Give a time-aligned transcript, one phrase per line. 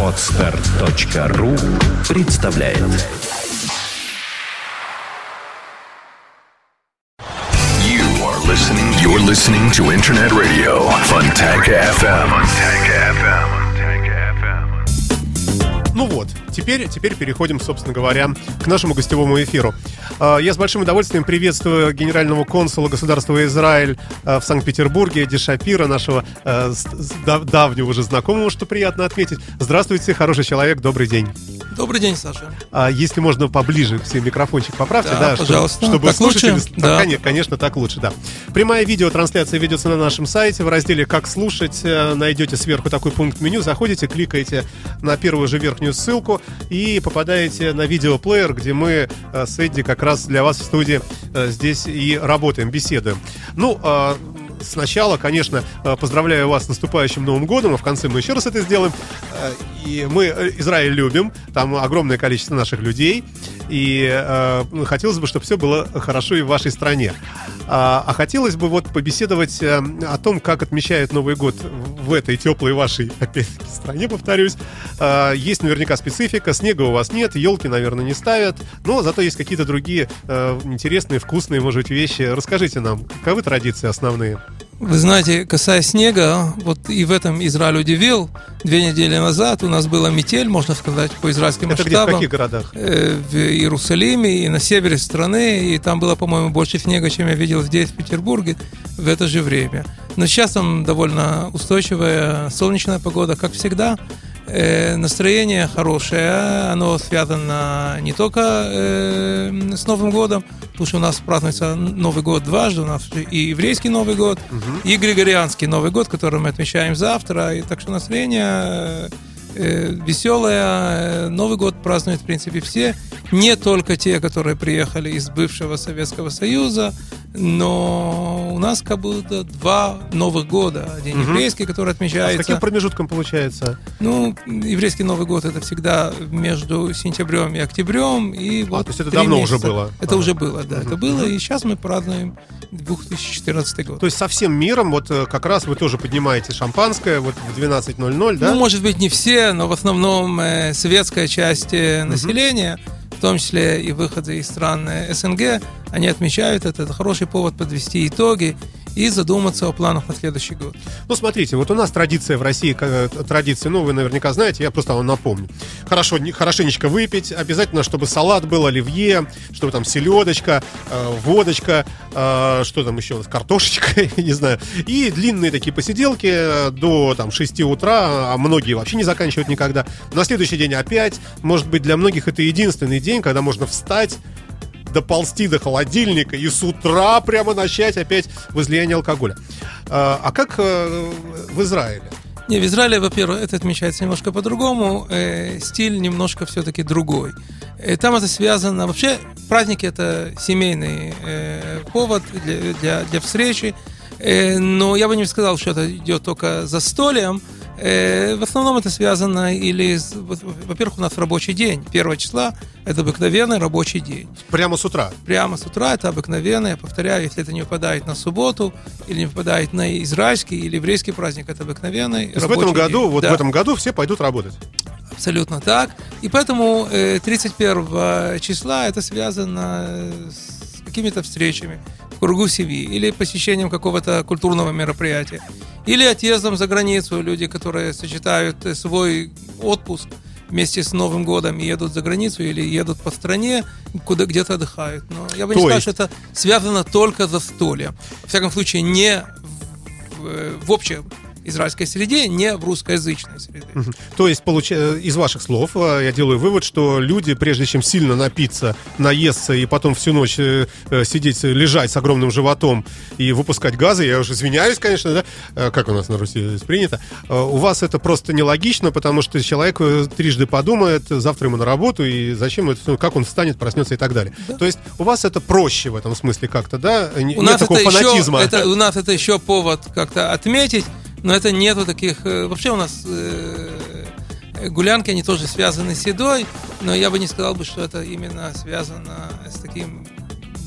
[0.00, 1.56] Отстар.ру
[2.08, 2.78] представляет
[7.82, 8.92] You are listening.
[9.02, 12.28] You're listening to Internet Radio Funtank FM.
[12.30, 12.86] Funtank
[13.18, 13.64] FM.
[15.94, 18.30] Ну вот, теперь, теперь переходим, собственно говоря,
[18.62, 19.74] к нашему гостевому эфиру.
[20.20, 25.86] А, Я с большим удовольствием приветствую генерального консула государства Израиль а, в Санкт-Петербурге, Ди Шапира,
[25.86, 26.72] нашего а,
[27.26, 29.38] давнего уже знакомого, что приятно отметить.
[29.58, 31.28] Здравствуйте, хороший человек, добрый день.
[31.76, 32.52] Добрый день, Саша.
[32.70, 35.86] А если можно поближе все микрофончик поправьте, Да, да, чтобы- пожалуйста.
[35.86, 36.70] чтобы, Так слушатели, лучше?
[36.76, 37.02] да, Да.
[37.04, 38.12] коне- конечно, так лучше, да.
[38.52, 41.80] Прямая видеотрансляция ведется на нашем сайте в разделе «Как слушать».
[41.82, 44.62] Э, Найдете сверху такой пункт меню, заходите, кликаете
[45.02, 46.40] на первую же верхнюю ссылку
[46.70, 51.00] и попадаете на видеоплеер, где мы э, с Эдди как раз для вас в студии
[51.34, 53.18] э, здесь и работаем, беседуем.
[53.56, 54.16] Ну, а,
[54.60, 58.46] Сначала, конечно, э, поздравляю вас с наступающим Новым годом, а в конце мы еще раз
[58.46, 58.92] это сделаем.
[59.84, 60.26] И мы
[60.58, 63.24] Израиль любим, там огромное количество наших людей,
[63.68, 67.12] и э, ну, хотелось бы, чтобы все было хорошо и в вашей стране.
[67.66, 72.36] А, а хотелось бы вот побеседовать э, о том, как отмечают Новый год в этой
[72.36, 74.56] теплой вашей, опять-таки, стране, повторюсь.
[74.98, 79.36] А, Есть наверняка специфика, снега у вас нет, елки, наверное, не ставят, но зато есть
[79.36, 82.22] какие-то другие э, интересные, вкусные, может быть, вещи.
[82.22, 84.38] Расскажите нам, каковы традиции основные?
[84.86, 88.28] Вы знаете, касаясь снега, вот и в этом Израиль удивил.
[88.64, 92.14] Две недели назад у нас была метель, можно сказать, по израильским Это где, в масштабам.
[92.16, 92.70] каких городах?
[92.74, 97.34] Э, В Иерусалиме и на севере страны, и там было, по-моему, больше снега, чем я
[97.34, 98.56] видел здесь, в Петербурге,
[98.98, 99.86] в это же время.
[100.16, 103.98] Но сейчас там довольно устойчивая солнечная погода, как всегда.
[104.46, 111.16] Э, настроение хорошее, оно связано не только э, с Новым годом, потому что у нас
[111.24, 114.38] празднуется Новый год дважды, у нас и еврейский Новый год,
[114.84, 119.10] и григорианский Новый год, который мы отмечаем завтра, и так что настроение
[119.54, 121.28] э, веселое.
[121.28, 122.94] Новый год празднуют, в принципе, все.
[123.32, 126.94] Не только те, которые приехали из бывшего Советского Союза,
[127.36, 130.92] но у нас как будто два Новых года.
[130.96, 132.38] Один еврейский, который А с отмечается...
[132.38, 133.78] каким промежутком получается?
[133.98, 138.32] Ну, еврейский Новый год это всегда между сентябрем и октябрем.
[138.32, 139.68] И вот А, то есть это давно уже месяца.
[139.68, 139.90] было?
[140.00, 140.16] Это Ага.
[140.16, 141.24] уже было, да, это было.
[141.24, 142.36] И сейчас мы празднуем
[142.70, 144.00] 2014 год.
[144.00, 147.58] То есть со всем миром, вот э, как раз вы тоже поднимаете шампанское вот в
[147.58, 148.52] 12.00, да?
[148.52, 152.78] Ну, может быть, не все, но в основном э, светская часть э, населения,
[153.10, 156.84] в том числе и выходы из стран э, СНГ, они отмечают это.
[156.84, 158.56] Это хороший повод подвести итоги
[158.94, 160.76] и задуматься о планах на следующий год.
[161.08, 164.70] Ну, смотрите, вот у нас традиция в России, э, традиция, ну, вы наверняка знаете, я
[164.70, 165.48] просто вам напомню.
[165.88, 172.62] Хорошо, не- хорошенечко выпить, обязательно, чтобы салат был, оливье, чтобы там селедочка, э, водочка, э,
[172.64, 174.58] что там еще картошечка, не знаю.
[174.86, 179.86] И длинные такие посиделки до там 6 утра, а многие вообще не заканчивают никогда.
[180.12, 184.18] На следующий день опять, может быть, для многих это единственный день, когда можно встать,
[184.94, 189.36] доползти до холодильника и с утра прямо начать опять возлияние алкоголя.
[189.90, 191.12] А, а как э,
[191.50, 192.04] в Израиле?
[192.48, 197.32] Не, в Израиле, во-первых, это отмечается немножко по-другому, э, стиль немножко все-таки другой.
[197.78, 198.86] Э, там это связано...
[198.86, 199.18] Вообще,
[199.48, 203.74] праздники— это семейный э, повод для, для, для встречи,
[204.18, 207.36] Э, но я бы не сказал, что это идет только за столем.
[207.36, 209.98] Э, в основном это связано или...
[210.66, 211.84] Во-первых, у нас рабочий день.
[211.88, 212.54] 1 числа—
[212.84, 214.28] это обыкновенный рабочий день.
[214.48, 215.10] Прямо с утра.
[215.26, 218.72] Прямо с утра это обыкновенно, я повторяю, если это не выпадает на субботу,
[219.08, 222.74] или не выпадает на израильский или еврейский праздник, это обыкновенный То есть в рабочий этом
[222.74, 223.10] году, день.
[223.10, 224.54] вот Да, в этом году все пойдут работать.
[225.12, 225.90] Абсолютно так.
[226.22, 231.80] И поэтому э, 31 числа это связано э, с какими-то встречами
[232.20, 235.40] кругу семьи или посещением какого-то культурного мероприятия.
[235.86, 237.20] Или отъездом за границу.
[237.22, 239.30] Люди, которые сочетают свой
[239.60, 240.08] отпуск
[240.48, 243.64] вместе с Новым годом и едут за границу или едут по стране,
[244.04, 245.04] куда где-то отдыхают.
[245.10, 247.94] Но я бы не То сказал, есть- что это связано только за стольем.
[248.24, 249.24] В всяком случае, не
[250.18, 250.98] в, в общей
[251.44, 253.66] израильской среде, не в русскоязычной среде.
[254.16, 258.16] То есть, получа- из ваших слов э, я делаю вывод, что люди, прежде чем сильно
[258.16, 262.84] напиться, наесться и потом всю ночь э, э, сидеть, э, лежать с огромным животом
[263.18, 265.24] и выпускать газы, я уже извиняюсь, конечно, да,
[265.54, 269.42] э, как у нас на Руси принято, э, у вас это просто нелогично, потому что
[269.42, 273.58] человек э, трижды подумает, завтра ему на работу, и зачем это, ну, как он встанет,
[273.58, 274.34] проснется и так далее.
[274.58, 277.10] То есть, у вас это проще в этом смысле как-то, да?
[277.16, 278.38] У Нет нас, такого это фанатизма.
[278.40, 280.84] еще, это, у нас это еще повод как-то отметить,
[281.24, 282.24] но это нету таких...
[282.24, 284.06] э, Вообще у нас э,
[284.68, 286.46] гулянки, они тоже связаны с едой,
[286.80, 290.06] но я бы не сказал бы, что это именно связано с таким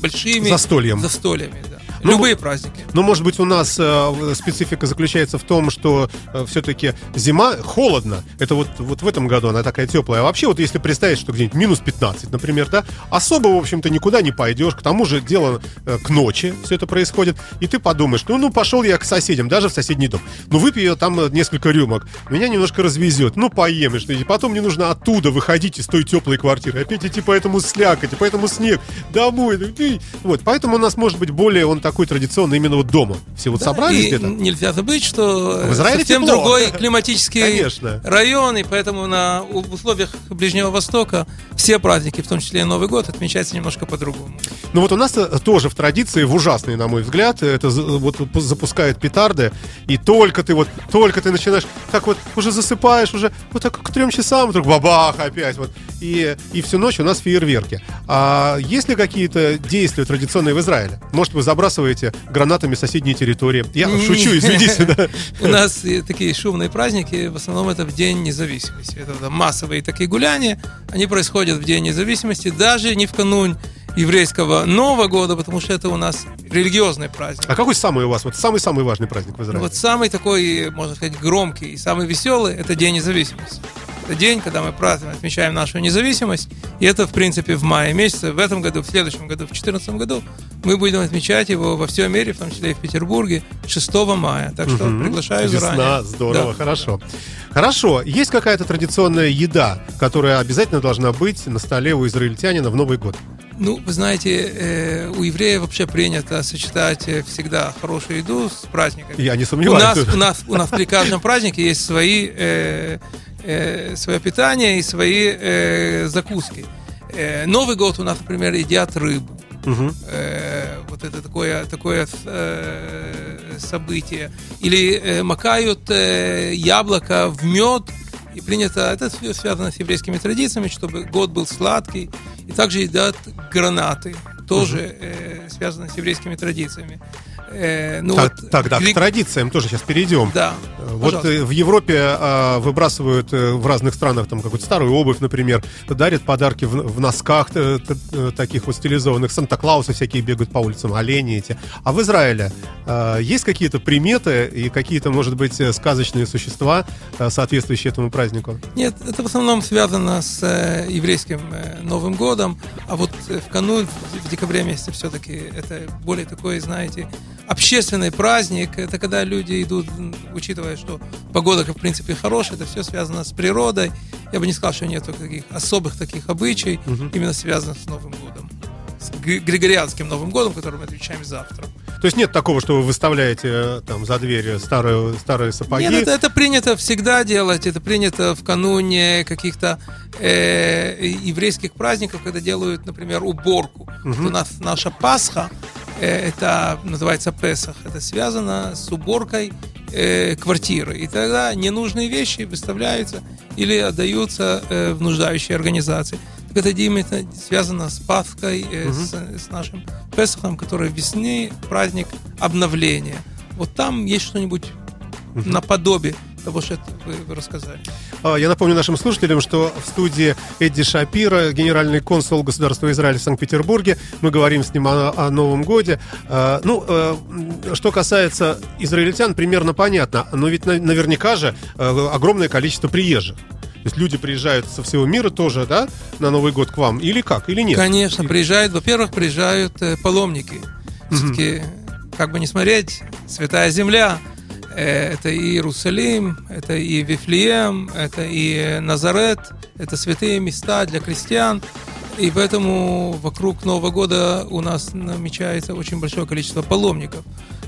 [0.02, 0.48] большими...
[0.48, 1.00] Застольем.
[1.00, 1.77] Застольями, да.
[2.02, 2.84] Ну, Любые праздники.
[2.92, 6.10] Но, может быть, у нас э, специфика заключается в том, что
[6.46, 8.22] все-таки зима холодно.
[8.38, 10.20] Это вот, вот в этом году она такая теплая.
[10.20, 14.22] А вообще, вот если представить, что где-нибудь минус 15, например, да, особо, в общем-то, никуда
[14.22, 14.74] не пойдешь.
[14.74, 17.36] К тому же дело э, к ночи все это происходит.
[17.60, 20.20] И ты подумаешь, ну, ну, пошел я к соседям, даже в соседний дом.
[20.48, 22.06] Ну, выпью я там э, несколько рюмок.
[22.30, 23.36] Меня немножко развезет.
[23.36, 23.96] Ну, поем.
[23.96, 26.82] И что, и потом мне нужно оттуда выходить из той теплой квартиры.
[26.82, 28.80] Опять идти по этому слякоти, по этому снег.
[29.12, 29.58] Домой.
[29.78, 33.16] И- Вот, поэтому у нас может быть более он такой традиционный именно вот дома.
[33.36, 34.26] Все вот Да, собрались где-то.
[34.26, 36.36] нельзя забыть, что В Израиле совсем тепло.
[36.36, 38.00] другой климатический Конечно.
[38.04, 41.26] район, и поэтому на, в условиях Ближнего Востока
[41.56, 44.38] все праздники, в том числе и Новый год, отмечаются немножко по-другому.
[44.74, 47.82] Ну вот у нас э, тоже в традиции, в ужасной, на мой взгляд, это за-
[47.82, 49.50] вот пу- запускают петарды,
[49.86, 53.90] и только ты вот, только ты начинаешь, так вот, уже засыпаешь, уже вот так к
[53.92, 55.70] трем часам, вдруг бабах опять вот,
[56.02, 57.80] и, и всю ночь у нас фейерверки.
[58.06, 61.00] А есть ли какие-то действия традиционные в Израиле?
[61.12, 61.77] Может, вы забрасываете
[62.30, 63.64] гранатами соседние территории?
[63.74, 65.08] Я Не- шучу, извините, да.
[65.40, 68.96] У нас такие шумные праздники, в основном это в День независимости.
[68.98, 70.60] Это массовые такие гуляния,
[70.90, 73.56] они происходят в День независимости, даже не в канун
[73.96, 77.44] еврейского Нового года, потому что это у нас религиозный праздник.
[77.48, 79.60] А какой самый у вас, вот самый-самый важный праздник в Израиле?
[79.60, 83.60] Вот самый такой, можно сказать, громкий и самый веселый– это День независимости.
[84.08, 86.48] Это день, когда мы празднуем, отмечаем нашу независимость.
[86.80, 88.32] И это, в принципе, в мае месяце.
[88.32, 90.22] В этом году, в следующем году, в 2014 году
[90.64, 94.54] мы будем отмечать его во всем мире, в том числе и в Петербурге, 6 мая.
[94.56, 95.04] Так что Мгм.
[95.04, 96.02] приглашаю Весна, заранее.
[96.04, 96.54] здорово, Да.
[96.54, 97.00] хорошо.
[97.50, 102.96] Хорошо, есть какая-то традиционная еда, которая обязательно должна быть на столе у израильтянина в Новый
[102.96, 103.14] год?
[103.58, 109.20] Ну, вы знаете, э, у евреев вообще принято сочетать э, всегда хорошую еду с праздниками.
[109.20, 109.82] Я не У сомневаюсь.
[109.82, 112.98] нас, у нас, у нас при каждом празднике есть свои, э,
[113.48, 116.66] э, свое питание и свои э, закуски.
[117.12, 119.40] Э, Новый год у нас, например, едят рыбу.
[119.64, 119.94] Мгм.
[120.06, 124.30] Э, вот это такое, такое э, событие.
[124.60, 127.82] Или э, макают э, яблоко в мед.
[128.34, 132.10] И принято, это все связано с еврейскими традициями, чтобы год был сладкий.
[132.46, 133.16] И также едят
[133.52, 134.14] гранаты,
[134.46, 137.00] тоже э, связано с еврейскими традициями.
[137.50, 140.30] Э, ну Так- вот, Тогда гли- к традициям тоже сейчас перейдем.
[140.34, 140.54] Да.
[140.78, 141.28] Вот Пожалуйста.
[141.32, 146.22] э, в Европе а, выбрасывают э, в разных странах там какую-то старую обувь, например, дарят
[146.22, 147.80] подарки в, в носках т-
[148.12, 151.58] э, таких вот стилизованных, Санта-Клаусы всякие бегают по улицам, олени эти.
[151.84, 152.52] А в Израиле
[152.86, 156.84] э, есть какие-то приметы и какие-то, может быть, сказочные существа,
[157.28, 158.58] соответствующие этому празднику?
[158.74, 163.86] Нет, это в основном связано с э, еврейским э, Новым годом, а вот в канун,
[163.86, 167.08] в, декабре месяце все-таки это более такой, знаете,
[167.48, 168.78] общественный праздник.
[168.78, 169.86] Это когда люди идут,
[170.34, 171.00] учитывая, что
[171.32, 173.90] погода, в принципе, хорошая, это все связано с природой.
[174.32, 176.80] Я бы не сказал, что нет таких особых таких обычаев,
[177.14, 178.50] именно связанных с Новым годом.
[179.00, 181.64] С Гри- Григорианским Новым годом, который мы отвечаем завтра.
[182.00, 185.88] То есть нет такого, что вы выставляете э, там за дверь старые, старые сапоги?
[185.88, 187.66] Нет, это, это принято всегда делать.
[187.66, 189.80] Это принято в кануне каких-то
[190.20, 193.88] э, еврейских праздников, когда делают, например, уборку.
[194.04, 195.50] Вот У нас наша Пасха,
[196.00, 199.52] это называется Песах, это связано с уборкой
[199.92, 200.98] э, квартиры.
[200.98, 203.22] И тогда ненужные вещи выставляются
[203.56, 206.18] или отдаются э, в нуждающие организации.
[206.48, 209.84] Так это именно связано с Пасхой, э, с, с нашим
[210.16, 212.08] Песахом, который весны, праздник
[212.38, 213.18] обновления.
[213.52, 214.66] Вот там есть что-нибудь
[215.34, 216.14] наподобие
[216.48, 217.78] того, что вы, рассказали.
[218.22, 223.22] А, Я напомню нашим слушателям, что в студии Эдди Шапира, генеральный консул государства Израиль в
[223.22, 223.98] Санкт-Петербурге.
[224.22, 226.00] Мы говорим с ним о, о Новом Годе.
[226.28, 227.16] А, Ну, э,
[227.74, 230.26] что касается израильтян, примерно понятно.
[230.32, 233.36] Но ведь на- наверняка же э, огромное количество приезжих.
[233.36, 235.86] То есть люди приезжают со всего мира тоже, да,
[236.18, 236.98] на Новый год к вам?
[236.98, 237.48] Или как?
[237.50, 237.76] Или нет?
[237.76, 240.60] Конечно, приезжают, во-первых, приезжают э, паломники.
[241.10, 241.62] Все-таки,
[242.16, 244.18] как бы не смотреть, Святая Земля,
[244.74, 249.38] это и Иерусалим, это и Вифлеем, это и Назарет,
[249.78, 251.62] это святые места для крестьян.
[252.18, 257.24] И поэтому вокруг Нового года у нас намечается очень большое количество паломников.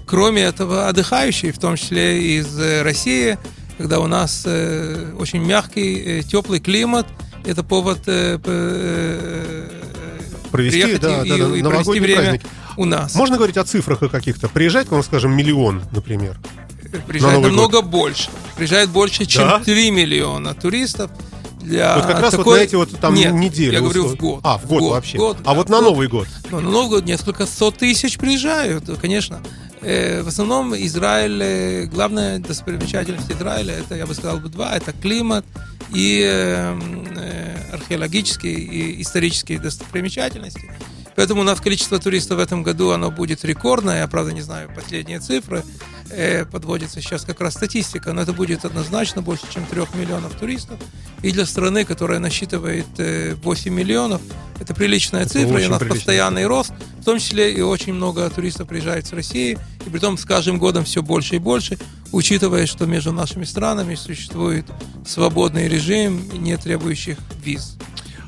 [0.07, 3.39] Кроме этого, отдыхающие, в том числе из э, России,
[3.79, 7.07] когда у нас э, очень мягкий, э, теплый климат,
[7.45, 8.01] это повод
[10.51, 12.43] Провести, приехать да, и, да, да, и провести время праздник.
[12.77, 13.15] у нас.
[13.15, 14.49] Можно говорить о цифрах каких-то?
[14.49, 16.39] Приезжает к вам, скажем, миллион, например.
[17.07, 18.29] Приезжает Новый намного больше.
[18.57, 19.61] Приезжает больше, чем Да?
[19.61, 21.11] 3 миллиона туристов.
[21.61, 23.73] Для вот как раз вот такой- на эти вот там Нет, недели.
[23.75, 24.21] Я говорю в условно.
[24.37, 24.41] год.
[24.45, 25.19] А, в год, вообще.
[25.19, 25.85] год, а да, вот на год.
[25.91, 26.27] Новый год.
[26.51, 29.41] Ну, на Новый год несколько сот тысяч приезжают, конечно.
[29.83, 34.93] Э, в основном Израиль, э, главная достопримечательность Израиля, это, я бы сказал, бы два, это
[34.93, 35.45] климат
[35.95, 40.71] и э, м, э, археологические и исторические достопримечательности.
[41.21, 43.99] Поэтому у нас количество туристов в этом году оно будет рекордное.
[43.99, 45.63] Я, правда, не знаю последние цифры.
[46.09, 50.79] Э, подводится сейчас как раз статистика, но это будет однозначно больше, чем 3 миллионов туристов.
[51.23, 54.23] И для страны, которая насчитывает 8 миллионов,
[54.61, 58.31] это приличная это цифра, и у нас постоянный рост, в том числе и очень много
[58.31, 61.79] туристов приезжает с России, и при том с каждым годом все больше и больше,
[62.13, 64.65] учитывая, что между нашими странами существует
[65.07, 67.77] свободный режим, не требующих виз.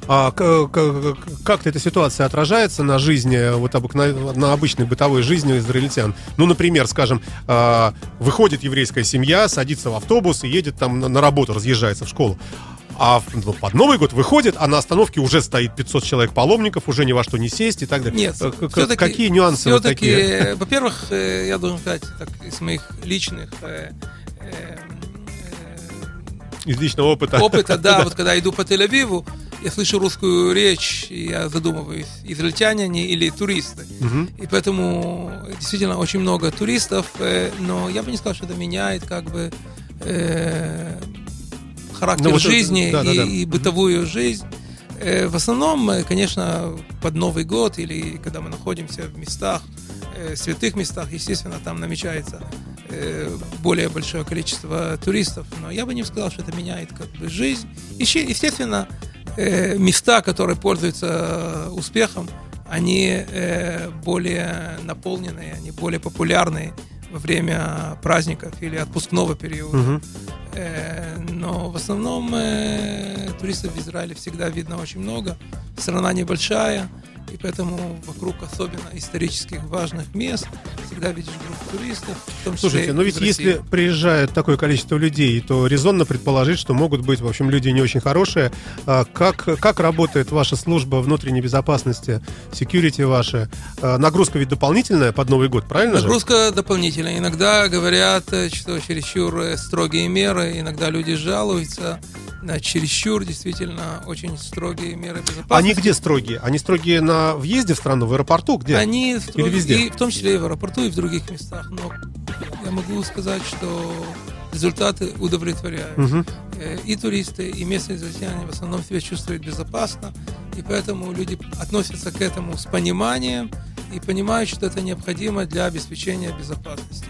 [0.08, 6.14] А как-то эта ситуация отражается на жизни, вот обыкновенной на обычной бытовой жизни израильтян?
[6.36, 11.54] Ну, например, скажем, а, выходит еврейская семья, садится в автобус и едет там на работу,
[11.54, 12.38] разъезжается в школу.
[12.98, 17.04] А ну, под Новый год выходит, а на остановке уже стоит 500 человек паломников, уже
[17.04, 18.28] ни во что не сесть и так далее.
[18.28, 20.54] Нет, э, какие нюансы вот такие?
[20.56, 23.92] Во-первых, э, я должен сказать, так, из моих личных э,
[26.64, 27.38] из личного опыта.
[27.38, 29.26] Опыта, да, вот когда иду по Тель-Авиву,
[29.64, 33.86] я слышу русскую речь, и я задумываюсь, израильтяне они или туристы.
[34.00, 34.42] Угу.
[34.42, 39.06] И поэтому действительно очень много туристов, э, но я бы не сказал, что это меняет
[39.06, 39.52] как бы
[40.00, 41.00] э,
[41.94, 43.30] характер ну, вот жизни это, да, и, да, да.
[43.30, 44.46] и бытовую жизнь.
[45.00, 49.62] Э, в основном, э, конечно, под Новый год или когда мы находимся в местах,
[50.16, 52.44] э, святых местах, естественно, там намечается
[52.88, 55.46] э, более большое количество туристов.
[55.60, 57.68] Но я бы не сказал, что это меняет как бы жизнь.
[57.98, 58.88] Естественно,
[59.36, 62.28] э, места, которые пользуются э, успехом,
[62.68, 66.72] они э, более наполненные, они более популярные
[67.10, 69.76] во время праздников или отпускного периода.
[69.76, 70.00] Угу.
[70.54, 75.36] Э, но в основном э, туристов в Израиле всегда видно очень много.
[75.76, 76.88] Страна небольшая,
[77.30, 80.46] и поэтому вокруг особенно исторических важных мест
[80.86, 82.16] всегда видишь группу туристов.
[82.26, 86.74] В том числе Слушайте, но ведь если приезжает такое количество людей, то резонно предположить, что
[86.74, 88.52] могут быть, в общем, люди не очень хорошие.
[88.86, 93.48] А как, как работает ваша служба внутренней безопасности, security ваша?
[93.80, 96.54] Нагрузка ведь дополнительная под Новый год, правильно Нагрузка же?
[96.54, 97.18] дополнительная.
[97.18, 102.00] Иногда говорят, э, что чересчур э, строгие меры, иногда люди жалуются
[102.60, 105.52] чересчур действительно очень строгие меры безопасности.
[105.52, 106.38] Они где строгие?
[106.38, 108.58] Они строгие на въезде в страну, в аэропорту?
[108.58, 108.76] Где?
[108.76, 109.78] Они строгие, Или везде?
[109.78, 111.70] И, в том числе и в аэропорту, и в других местах.
[111.70, 111.92] Но
[112.64, 113.92] я могу сказать, что
[114.52, 115.98] результаты удовлетворяют.
[115.98, 116.24] Угу.
[116.84, 120.12] И туристы, и местные израильтяне в основном себя чувствуют безопасно,
[120.56, 123.50] и поэтому люди относятся к этому с пониманием
[123.92, 127.08] и понимают, что это необходимо для обеспечения безопасности.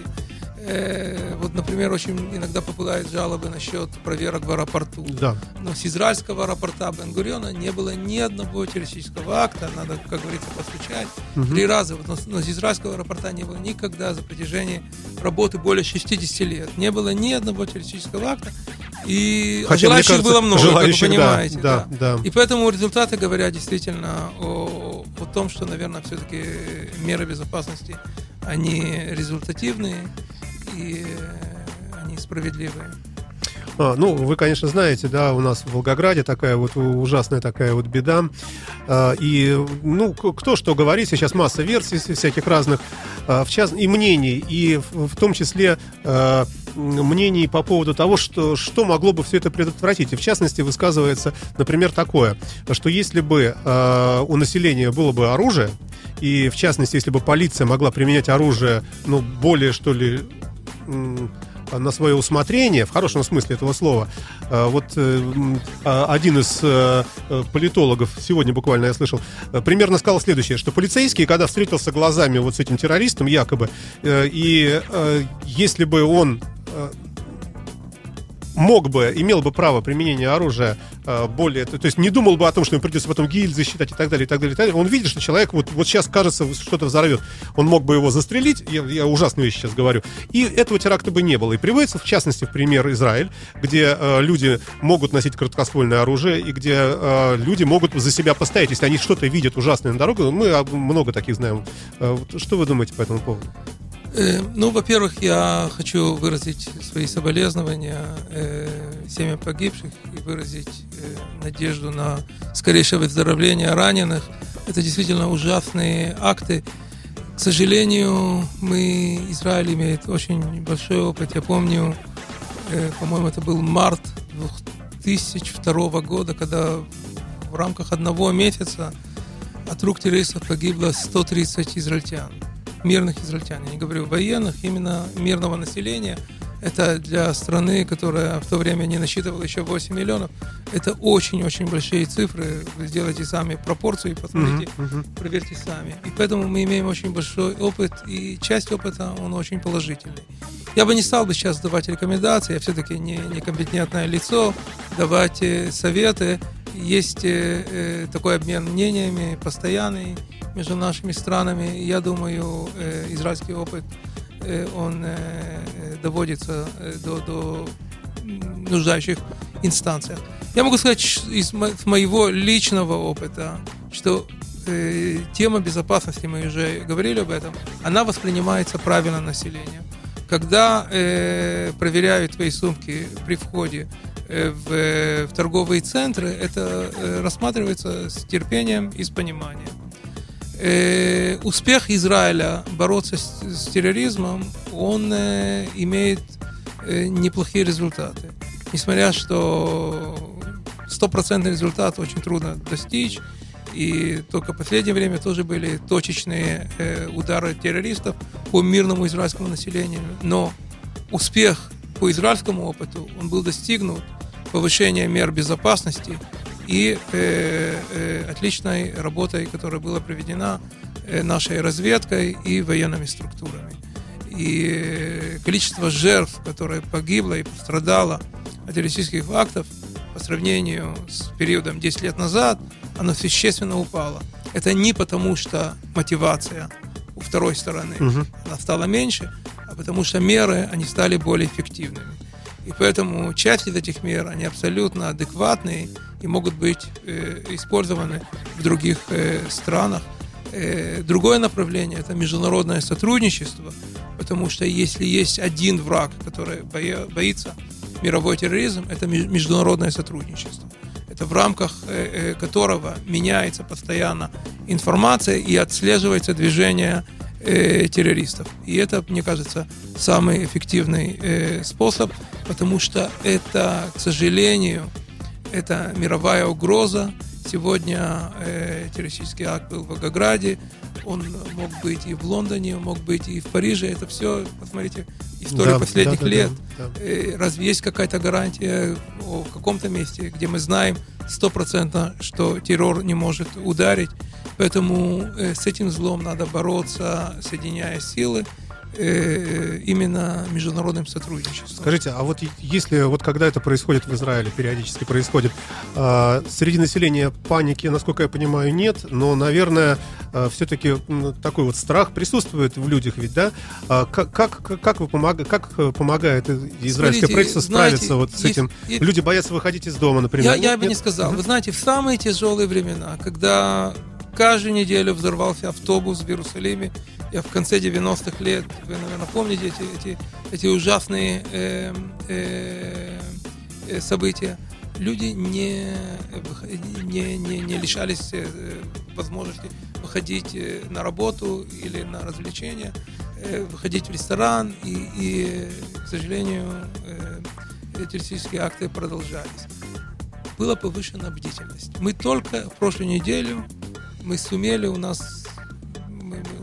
[0.65, 5.05] Э, вот, например, очень иногда попадают жалобы насчет проверок в аэропорту.
[5.09, 5.37] Да.
[5.61, 9.69] Но с израильского аэропорта Бенгуриона не было ни одного террористического акта.
[9.75, 11.09] Надо, как говорится, постучать.
[11.35, 11.47] Угу.
[11.47, 11.97] Три раза.
[11.97, 14.83] Вот, но, но с израильского аэропорта не было никогда за протяжении
[15.21, 16.79] работы более 60 лет.
[16.79, 18.53] Не было ни одного террористического акта.
[19.05, 21.59] И Хотя, желающих кажется, было много, желающих, как вы понимаете.
[21.59, 22.23] Да, да, да.
[22.23, 26.45] И поэтому результаты говорят действительно о, о том, что, наверное, все-таки
[26.99, 27.97] меры безопасности,
[28.47, 29.97] они результативные
[30.77, 31.05] и
[31.93, 32.91] они справедливые.
[33.79, 37.87] А, ну, вы, конечно, знаете, да, у нас в Волгограде такая вот ужасная такая вот
[37.87, 38.25] беда.
[38.87, 42.81] А, и, ну, кто что говорит, сейчас масса версий всяких разных,
[43.27, 43.75] а, в част...
[43.75, 49.13] и мнений, и в, в том числе а, мнений по поводу того, что, что могло
[49.13, 50.13] бы все это предотвратить.
[50.13, 52.37] И в частности высказывается, например, такое,
[52.71, 55.71] что если бы а, у населения было бы оружие,
[56.21, 60.21] и в частности, если бы полиция могла применять оружие, ну, более, что ли,
[60.87, 64.09] на свое усмотрение, в хорошем смысле этого слова.
[64.51, 65.33] А, вот э,
[65.85, 67.05] а, один из э,
[67.53, 69.21] политологов, сегодня буквально я слышал,
[69.65, 73.71] примерно сказал следующее, что полицейский, когда встретился глазами вот с этим террористом, якобы,
[74.03, 74.81] э, и
[75.45, 76.41] если бы он
[78.55, 82.53] мог бы, имел бы право применения оружия э, более, то, есть не думал бы о
[82.53, 84.67] том, что ему придется потом гильзы считать и так далее, и так далее, и так
[84.67, 84.81] далее.
[84.81, 87.21] Он видит, что человек вот, вот сейчас, кажется, что-то взорвет.
[87.57, 91.23] Он мог бы его застрелить, я, я ужасную вещь сейчас говорю, и этого теракта бы
[91.23, 91.53] не было.
[91.53, 93.31] И приводится, в частности, в пример Израиль,
[93.61, 98.71] где э, люди могут носить короткоствольное оружие, и где э, люди могут за себя постоять,
[98.71, 100.31] если они что-то видят ужасное на дороге.
[100.31, 101.65] Мы много таких знаем.
[101.99, 103.47] Э, что вы думаете по этому поводу?
[104.15, 108.69] Э, ну, во-первых, я хочу выразить свои соболезнования э,
[109.09, 112.19] семьям погибших и выразить э, надежду на
[112.55, 114.29] скорейшее выздоровление раненых.
[114.67, 116.63] Это действительно ужасные акты.
[117.37, 121.35] К сожалению, мы, Израиль имеет очень большой опыт.
[121.35, 121.97] Я помню,
[123.01, 124.01] по-моему, это был март
[125.03, 126.77] 2002 года, когда
[127.51, 128.93] в рамках одного месяца
[129.69, 132.31] от рук террористов погибло 130 израильтян
[132.85, 133.63] мирных израильтян.
[133.65, 136.19] Я не говорю военных, именно мирного населения.
[136.61, 140.31] Это для страны, которая в то время не насчитывала еще 8 миллионов.
[140.73, 142.65] Это очень-очень большие цифры.
[142.77, 145.05] Вы сделайте сами пропорцию и посмотрите, Мгм, мгм.
[145.17, 145.97] проверьте сами.
[146.05, 150.23] И поэтому мы имеем очень большой опыт, и часть опыта, он очень положительный.
[150.77, 154.55] Я бы не стал бы сейчас давать рекомендации, я все-таки не некомпетентное лицо,
[154.97, 156.39] давать советы.
[156.75, 160.17] Есть э, э, такой обмен мнениями постоянный
[160.55, 161.79] между нашими странами.
[161.79, 163.85] Я думаю, э, израильский опыт,
[164.43, 166.67] э, он э, доводится
[167.05, 167.69] до, до
[168.71, 169.19] нуждающих
[169.63, 170.19] инстанциях.
[170.55, 173.59] Я могу сказать из мо- моего личного опыта,
[173.93, 174.27] что
[175.33, 179.83] тема безопасности, мы уже говорили об этом, она воспринимается правильно населением.
[180.29, 183.89] Когда э, проверяют твои сумки при входе
[184.29, 189.69] э, в, в торговые центры, это э, рассматривается с терпением и с пониманием.
[190.65, 196.21] Э, успех Израиля бороться с, с терроризмом, он э, имеет
[196.87, 198.31] э, неплохие результаты.
[198.73, 200.17] Несмотря что
[200.89, 203.19] стопроцентный результат очень трудно достичь,
[203.75, 208.15] и только в последнее время тоже были точечные э, удары террористов
[208.53, 210.03] по мирному израильскому населению.
[210.23, 210.53] Но
[211.11, 214.05] успех по израильскому опыту, он был достигнут
[214.53, 216.21] повышение мер безопасности
[216.67, 220.61] и э, э, отличной работой, которая была проведена
[221.07, 223.75] э, нашей разведкой и военными структурами.
[224.31, 228.21] И количество жертв, которое погибло и пострадало
[228.67, 229.67] от террористических актов
[230.15, 232.59] по сравнению с периодом 10 лет назад,
[232.99, 234.23] оно существенно упало.
[234.55, 236.71] Это не потому, что мотивация
[237.15, 237.97] у второй стороны
[238.47, 239.33] она стала меньше,
[239.69, 242.07] а потому что меры, они стали более эффективными.
[242.67, 245.89] И поэтому часть из этих мер, они абсолютно адекватные
[246.21, 248.23] и могут быть э, использованы
[248.57, 250.03] в других э, странах.
[250.53, 253.73] Э, другое направление– это международное сотрудничество,
[254.19, 257.55] потому что если есть один враг, который боя- боится
[258.03, 260.69] мировой терроризм, это меж- международное сотрудничество.
[261.09, 264.31] Это в рамках э, э, которого меняется постоянно
[264.69, 267.05] информация и отслеживается движение
[267.45, 268.49] э, террористов.
[268.67, 272.13] И это, мне кажется, самый эффективный э, способ,
[272.47, 274.89] потому что это, к сожалению,
[275.53, 277.13] это мировая угроза.
[277.51, 280.59] Сегодня э, террористический акт был в Волгограде,
[281.05, 281.25] он
[281.55, 283.89] мог быть и в Лондоне, мог быть и в Париже.
[283.89, 285.07] Это все, посмотрите,
[285.41, 286.51] история Да, последних да, да, лет.
[286.79, 287.01] да, да.
[287.01, 290.97] Э, Разве есть какая-то гарантия о каком-то месте, где мы знаем
[291.29, 294.11] стопроцентно, что террор не может ударить?
[294.63, 298.45] Поэтому э, с этим злом надо бороться, соединяя силы,
[298.97, 301.79] э, именно международным сотрудничеством.
[301.81, 305.51] Скажите, а вот если вот когда это происходит в Израиле, периодически происходит,
[305.97, 309.99] а, среди населения паники, насколько я понимаю, нет, но, наверное,
[310.53, 310.95] все-таки
[311.43, 313.51] такой вот страх присутствует в людях, ведь, да?
[313.89, 316.93] А как, как, как, вы помога- как э, помогает израильское
[317.27, 318.71] Смотрите, правительство знаете, справиться вот с есть- этим?
[318.87, 320.53] есть- Люди боятся выходить из дома, например.
[320.53, 320.99] Я, Нет, я бы не нет?
[320.99, 321.33] сказал.
[321.33, 323.93] Вы знаете, в самые тяжелые времена, когда
[324.35, 326.93] каждую неделю взорвался автобус в Иерусалиме,
[327.33, 330.19] я в конце 90-х лет, вы, наверное, помните эти, эти,
[330.51, 331.95] эти ужасные э,
[332.29, 333.21] э,
[333.89, 334.59] э, события,
[334.99, 335.95] люди не,
[337.03, 338.47] не, не, не лишались э,
[339.17, 339.71] возможности
[340.03, 342.93] выходить э, на работу или на развлечения,
[343.39, 345.69] э, выходить в ресторан, и, и
[346.05, 346.87] к сожалению,
[347.95, 349.67] террористические акты продолжались.
[350.59, 351.99] Была повышена бдительность.
[351.99, 353.65] Мы только в прошлую неделю
[354.23, 355.45] мы сумели у нас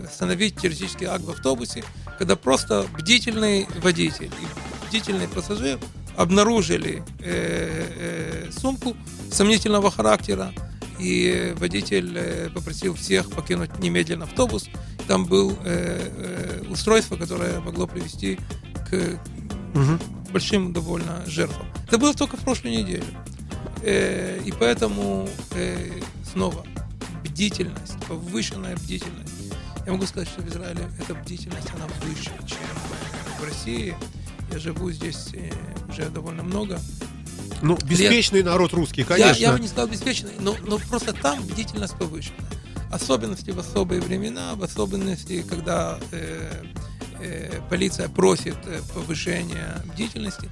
[0.05, 1.83] остановить террористический акт в автобусе,
[2.17, 5.79] когда просто бдительный водитель и бдительный пассажир
[6.17, 8.95] обнаружили э, э, сумку
[9.31, 10.51] сомнительного характера,
[10.99, 14.67] и водитель э, попросил всех покинуть немедленно автобус.
[15.07, 15.53] Там было
[16.69, 18.37] устройство, которое могло привести
[18.89, 19.19] к
[19.73, 19.99] Мгм.
[20.31, 21.65] большим довольно жертвам.
[21.87, 23.05] Это было только в прошлую неделю.
[23.81, 26.65] Э, и поэтому э, снова
[27.39, 29.31] бдительность, повышенная бдительность.
[29.85, 32.57] Я могу сказать, что в Израиле эта бдительность, она выше, чем
[33.39, 33.95] в России.
[34.51, 35.49] Я живу здесь э,
[35.87, 36.81] уже довольно много.
[37.61, 39.39] Ну, беспечный народ русский, конечно.
[39.39, 42.35] Я, я бы не сказал беспечный, но, но просто там бдительность повышена.
[42.91, 46.65] Особенности в особые времена, в особенности, когда э,
[47.21, 50.49] э, полиция просит э, повышения бдительности,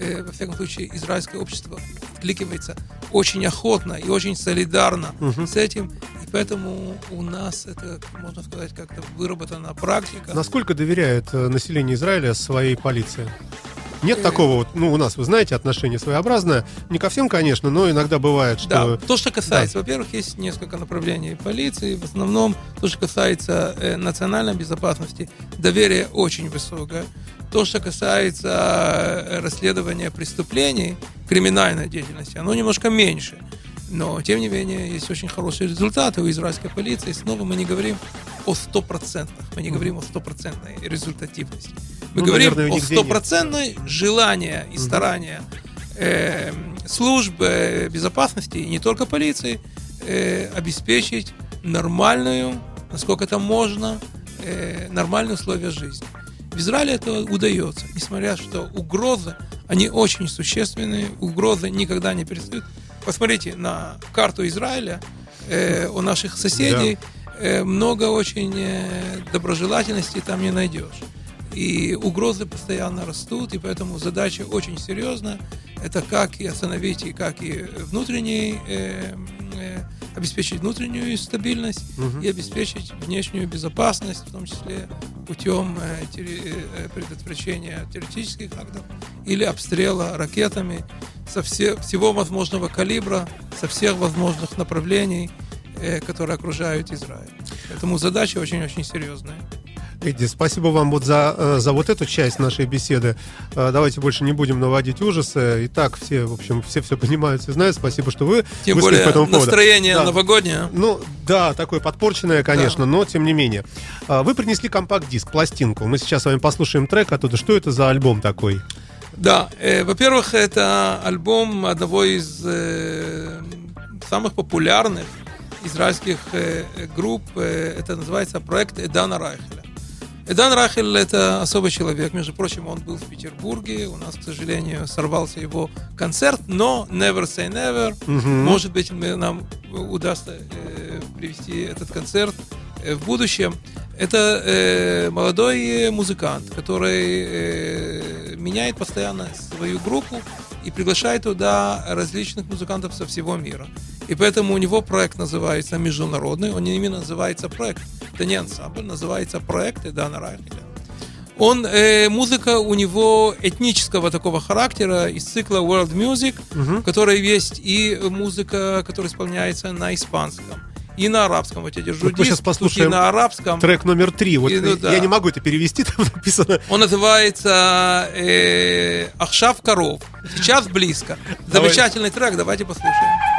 [0.00, 1.78] э, во всяком случае, израильское общество
[2.14, 2.76] откликивается
[3.12, 5.14] очень охотно и очень солидарно
[5.46, 5.92] с этим.
[6.22, 10.34] И поэтому у нас это, можно сказать, как-то выработана практика.
[10.34, 13.30] Насколько доверяет э, население Израиля своей полиции?
[14.02, 16.66] Нет такого вот, ну, у нас, вы знаете, отношение своеобразное.
[16.88, 18.68] Не ко всем, конечно, но иногда бывает, что...
[18.68, 21.96] Да, то, что касается, во-первых, есть несколько направлений полиции.
[21.96, 27.04] В основном, то, что касается э, национальной безопасности, доверие очень высокое.
[27.52, 28.48] То, что касается
[29.28, 30.96] э, расследования преступлений,
[31.28, 33.38] криминальной деятельности, оно немножко меньше.
[33.90, 37.12] Но, тем не менее, есть очень хорошие результаты у израильской полиции.
[37.12, 37.98] Снова мы не говорим
[38.46, 41.74] о стопроцентных, мы не говорим о стопроцентной результативности.
[42.14, 45.42] Мы Ну, говорим наверное, о стопроцентной желании и старания
[45.96, 46.52] э,
[46.86, 49.60] служб э, безопасности, и не только полиции,
[50.06, 54.00] э, обеспечить нормальную, насколько это можно,
[54.42, 56.06] э, нормальные условия жизни.
[56.52, 59.36] В Израиле это удается, несмотря что угрозы,
[59.68, 62.64] они очень существенные, угрозы никогда не перестают.
[63.04, 65.00] Посмотрите на карту Израиля
[65.48, 66.98] э, у наших соседей,
[67.38, 71.00] э, много очень э, доброжелательности там не найдешь.
[71.54, 75.38] И угрозы постоянно растут, и поэтому задача очень серьезная.
[75.82, 79.14] Это как и остановить, и как и внутренний, э,
[79.54, 79.80] э,
[80.14, 81.84] обеспечить внутреннюю стабильность
[82.22, 84.88] и обеспечить внешнюю безопасность, в том числе
[85.26, 88.82] путем э, терри- э, предотвращения террористических актов
[89.26, 90.84] или обстрела ракетами
[91.28, 95.30] со все- всего возможного калибра, со всех возможных направлений,
[95.80, 97.30] э, которые окружают Израиль.
[97.68, 99.38] Поэтому задача очень-очень серьезная.
[100.02, 103.16] Эдди, спасибо вам вот за, э, за вот эту часть нашей беседы.
[103.54, 105.64] Э, Давайте больше не будем наводить ужасы.
[105.66, 107.76] И так все, в общем, все все понимают, все знают.
[107.76, 109.44] Спасибо, что вы Тем более по этому поводу.
[109.44, 110.04] настроение Да.
[110.04, 110.70] новогоднее.
[110.72, 113.62] Ну, да, такое подпорченное, конечно, но тем не менее.
[114.08, 115.84] А, Вы принесли компакт-диск, пластинку.
[115.84, 117.36] Мы сейчас с вами послушаем трек оттуда.
[117.36, 118.60] Что это за альбом такой?
[119.18, 123.42] Да, э, во-первых, это альбом одного из э,
[124.08, 125.04] самых популярных
[125.64, 127.22] израильских э, э, групп.
[127.36, 129.59] Э, это называется проект Эдана Райхеля.
[130.30, 132.12] Эдан Рахель– это особый человек.
[132.14, 133.88] Между прочим, он был в Петербурге.
[133.88, 137.96] У нас, к сожалению, сорвался его концерт, но never say never.
[138.44, 142.34] Может быть, мы- нам удастся э, привести этот концерт
[142.84, 143.56] э, в будущем.
[143.98, 150.22] Это э, молодой музыкант, который э, меняет постоянно свою группу
[150.64, 153.66] и приглашает туда различных музыкантов со всего мира.
[154.10, 157.80] И поэтому у него проект называется международный, он именно называется проект,
[158.12, 160.64] это не ансамбль, называется проект Эдана Райхеля.
[161.38, 167.60] Он, э, музыка у него этнического такого характера из цикла World Music, в которой есть
[167.62, 170.60] и музыка, которая исполняется на испанском,
[170.96, 171.62] и на арабском.
[171.62, 173.60] Вот я держу Вот мы диск, щас послушаем тут и на арабском.
[173.60, 174.38] Трек номер три.
[174.38, 174.92] Вот И, ну, да.
[174.92, 176.60] я не могу это перевести, там написано.
[176.68, 180.02] Он называется э, Ахшав Коров.
[180.36, 181.16] Сейчас близко.
[181.46, 181.68] Давай.
[181.68, 183.29] Замечательный трек, давайте послушаем.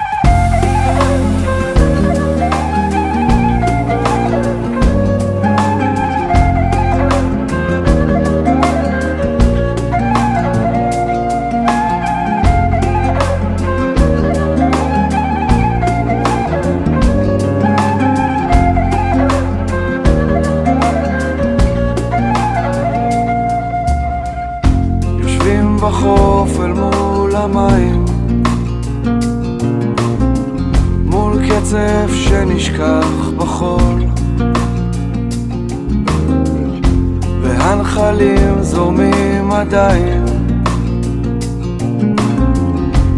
[25.92, 28.06] בחוף אל מול המים.
[31.06, 34.04] מול קצף שנשכח בחול.
[37.42, 40.26] והנחלים זורמים עדיין.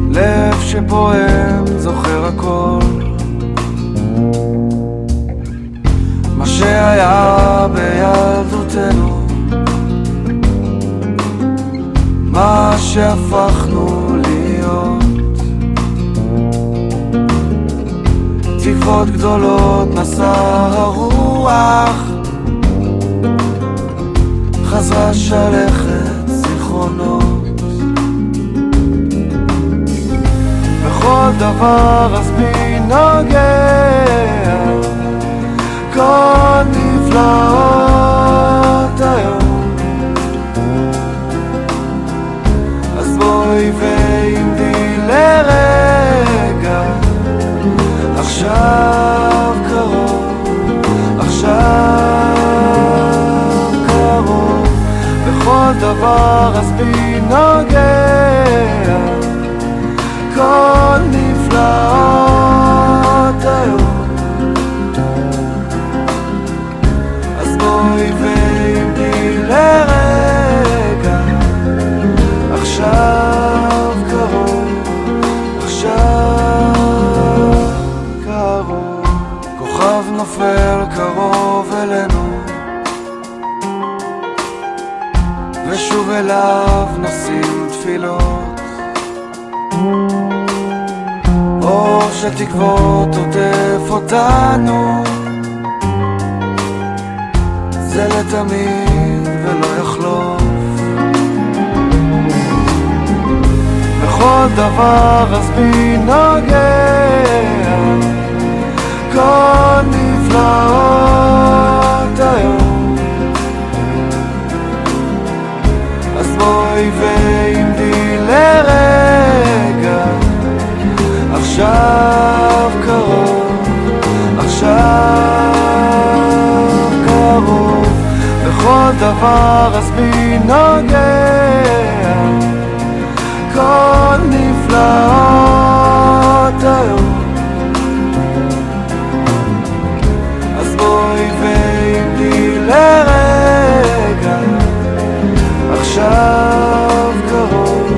[0.09, 2.79] לב שפועם זוכר הכל.
[6.37, 9.12] מה שהיה בילדותנו
[12.33, 15.03] מה שהפכנו להיות.
[18.63, 20.33] תקוות גדולות נשא
[20.71, 22.03] הרוח.
[24.65, 27.43] חזרה שלכת זיכרונות.
[30.85, 33.73] בכל דבר אז בי נוגע?
[35.93, 37.21] כל נפלאות
[38.99, 39.42] היום
[45.47, 46.81] לרגע.
[48.19, 50.23] עכשיו קרוב,
[51.19, 52.37] עכשיו
[53.87, 54.67] קרוב.
[55.27, 58.03] בכל דבר אז בי נוגע.
[60.35, 62.22] כל נפלאות
[81.83, 82.41] אלינו,
[85.69, 88.61] ושוב שוב אליו נושאים תפילות.
[91.61, 95.03] אור של תקוות עוטף אותנו.
[97.71, 100.41] זה לתמיד ולא יחלוף.
[104.03, 106.93] בכל דבר אז בי נוגע?
[109.13, 111.62] כל נפלאות
[116.73, 120.05] אז בואי ועמדי לרגע
[121.33, 123.61] עכשיו קרוב,
[124.37, 125.53] עכשיו
[127.05, 127.87] קרוב
[128.47, 131.43] בכל דבר אז בי נוגע?
[133.53, 134.73] כל נפלאות
[136.63, 137.12] היום
[145.92, 147.92] עכשיו קרוב,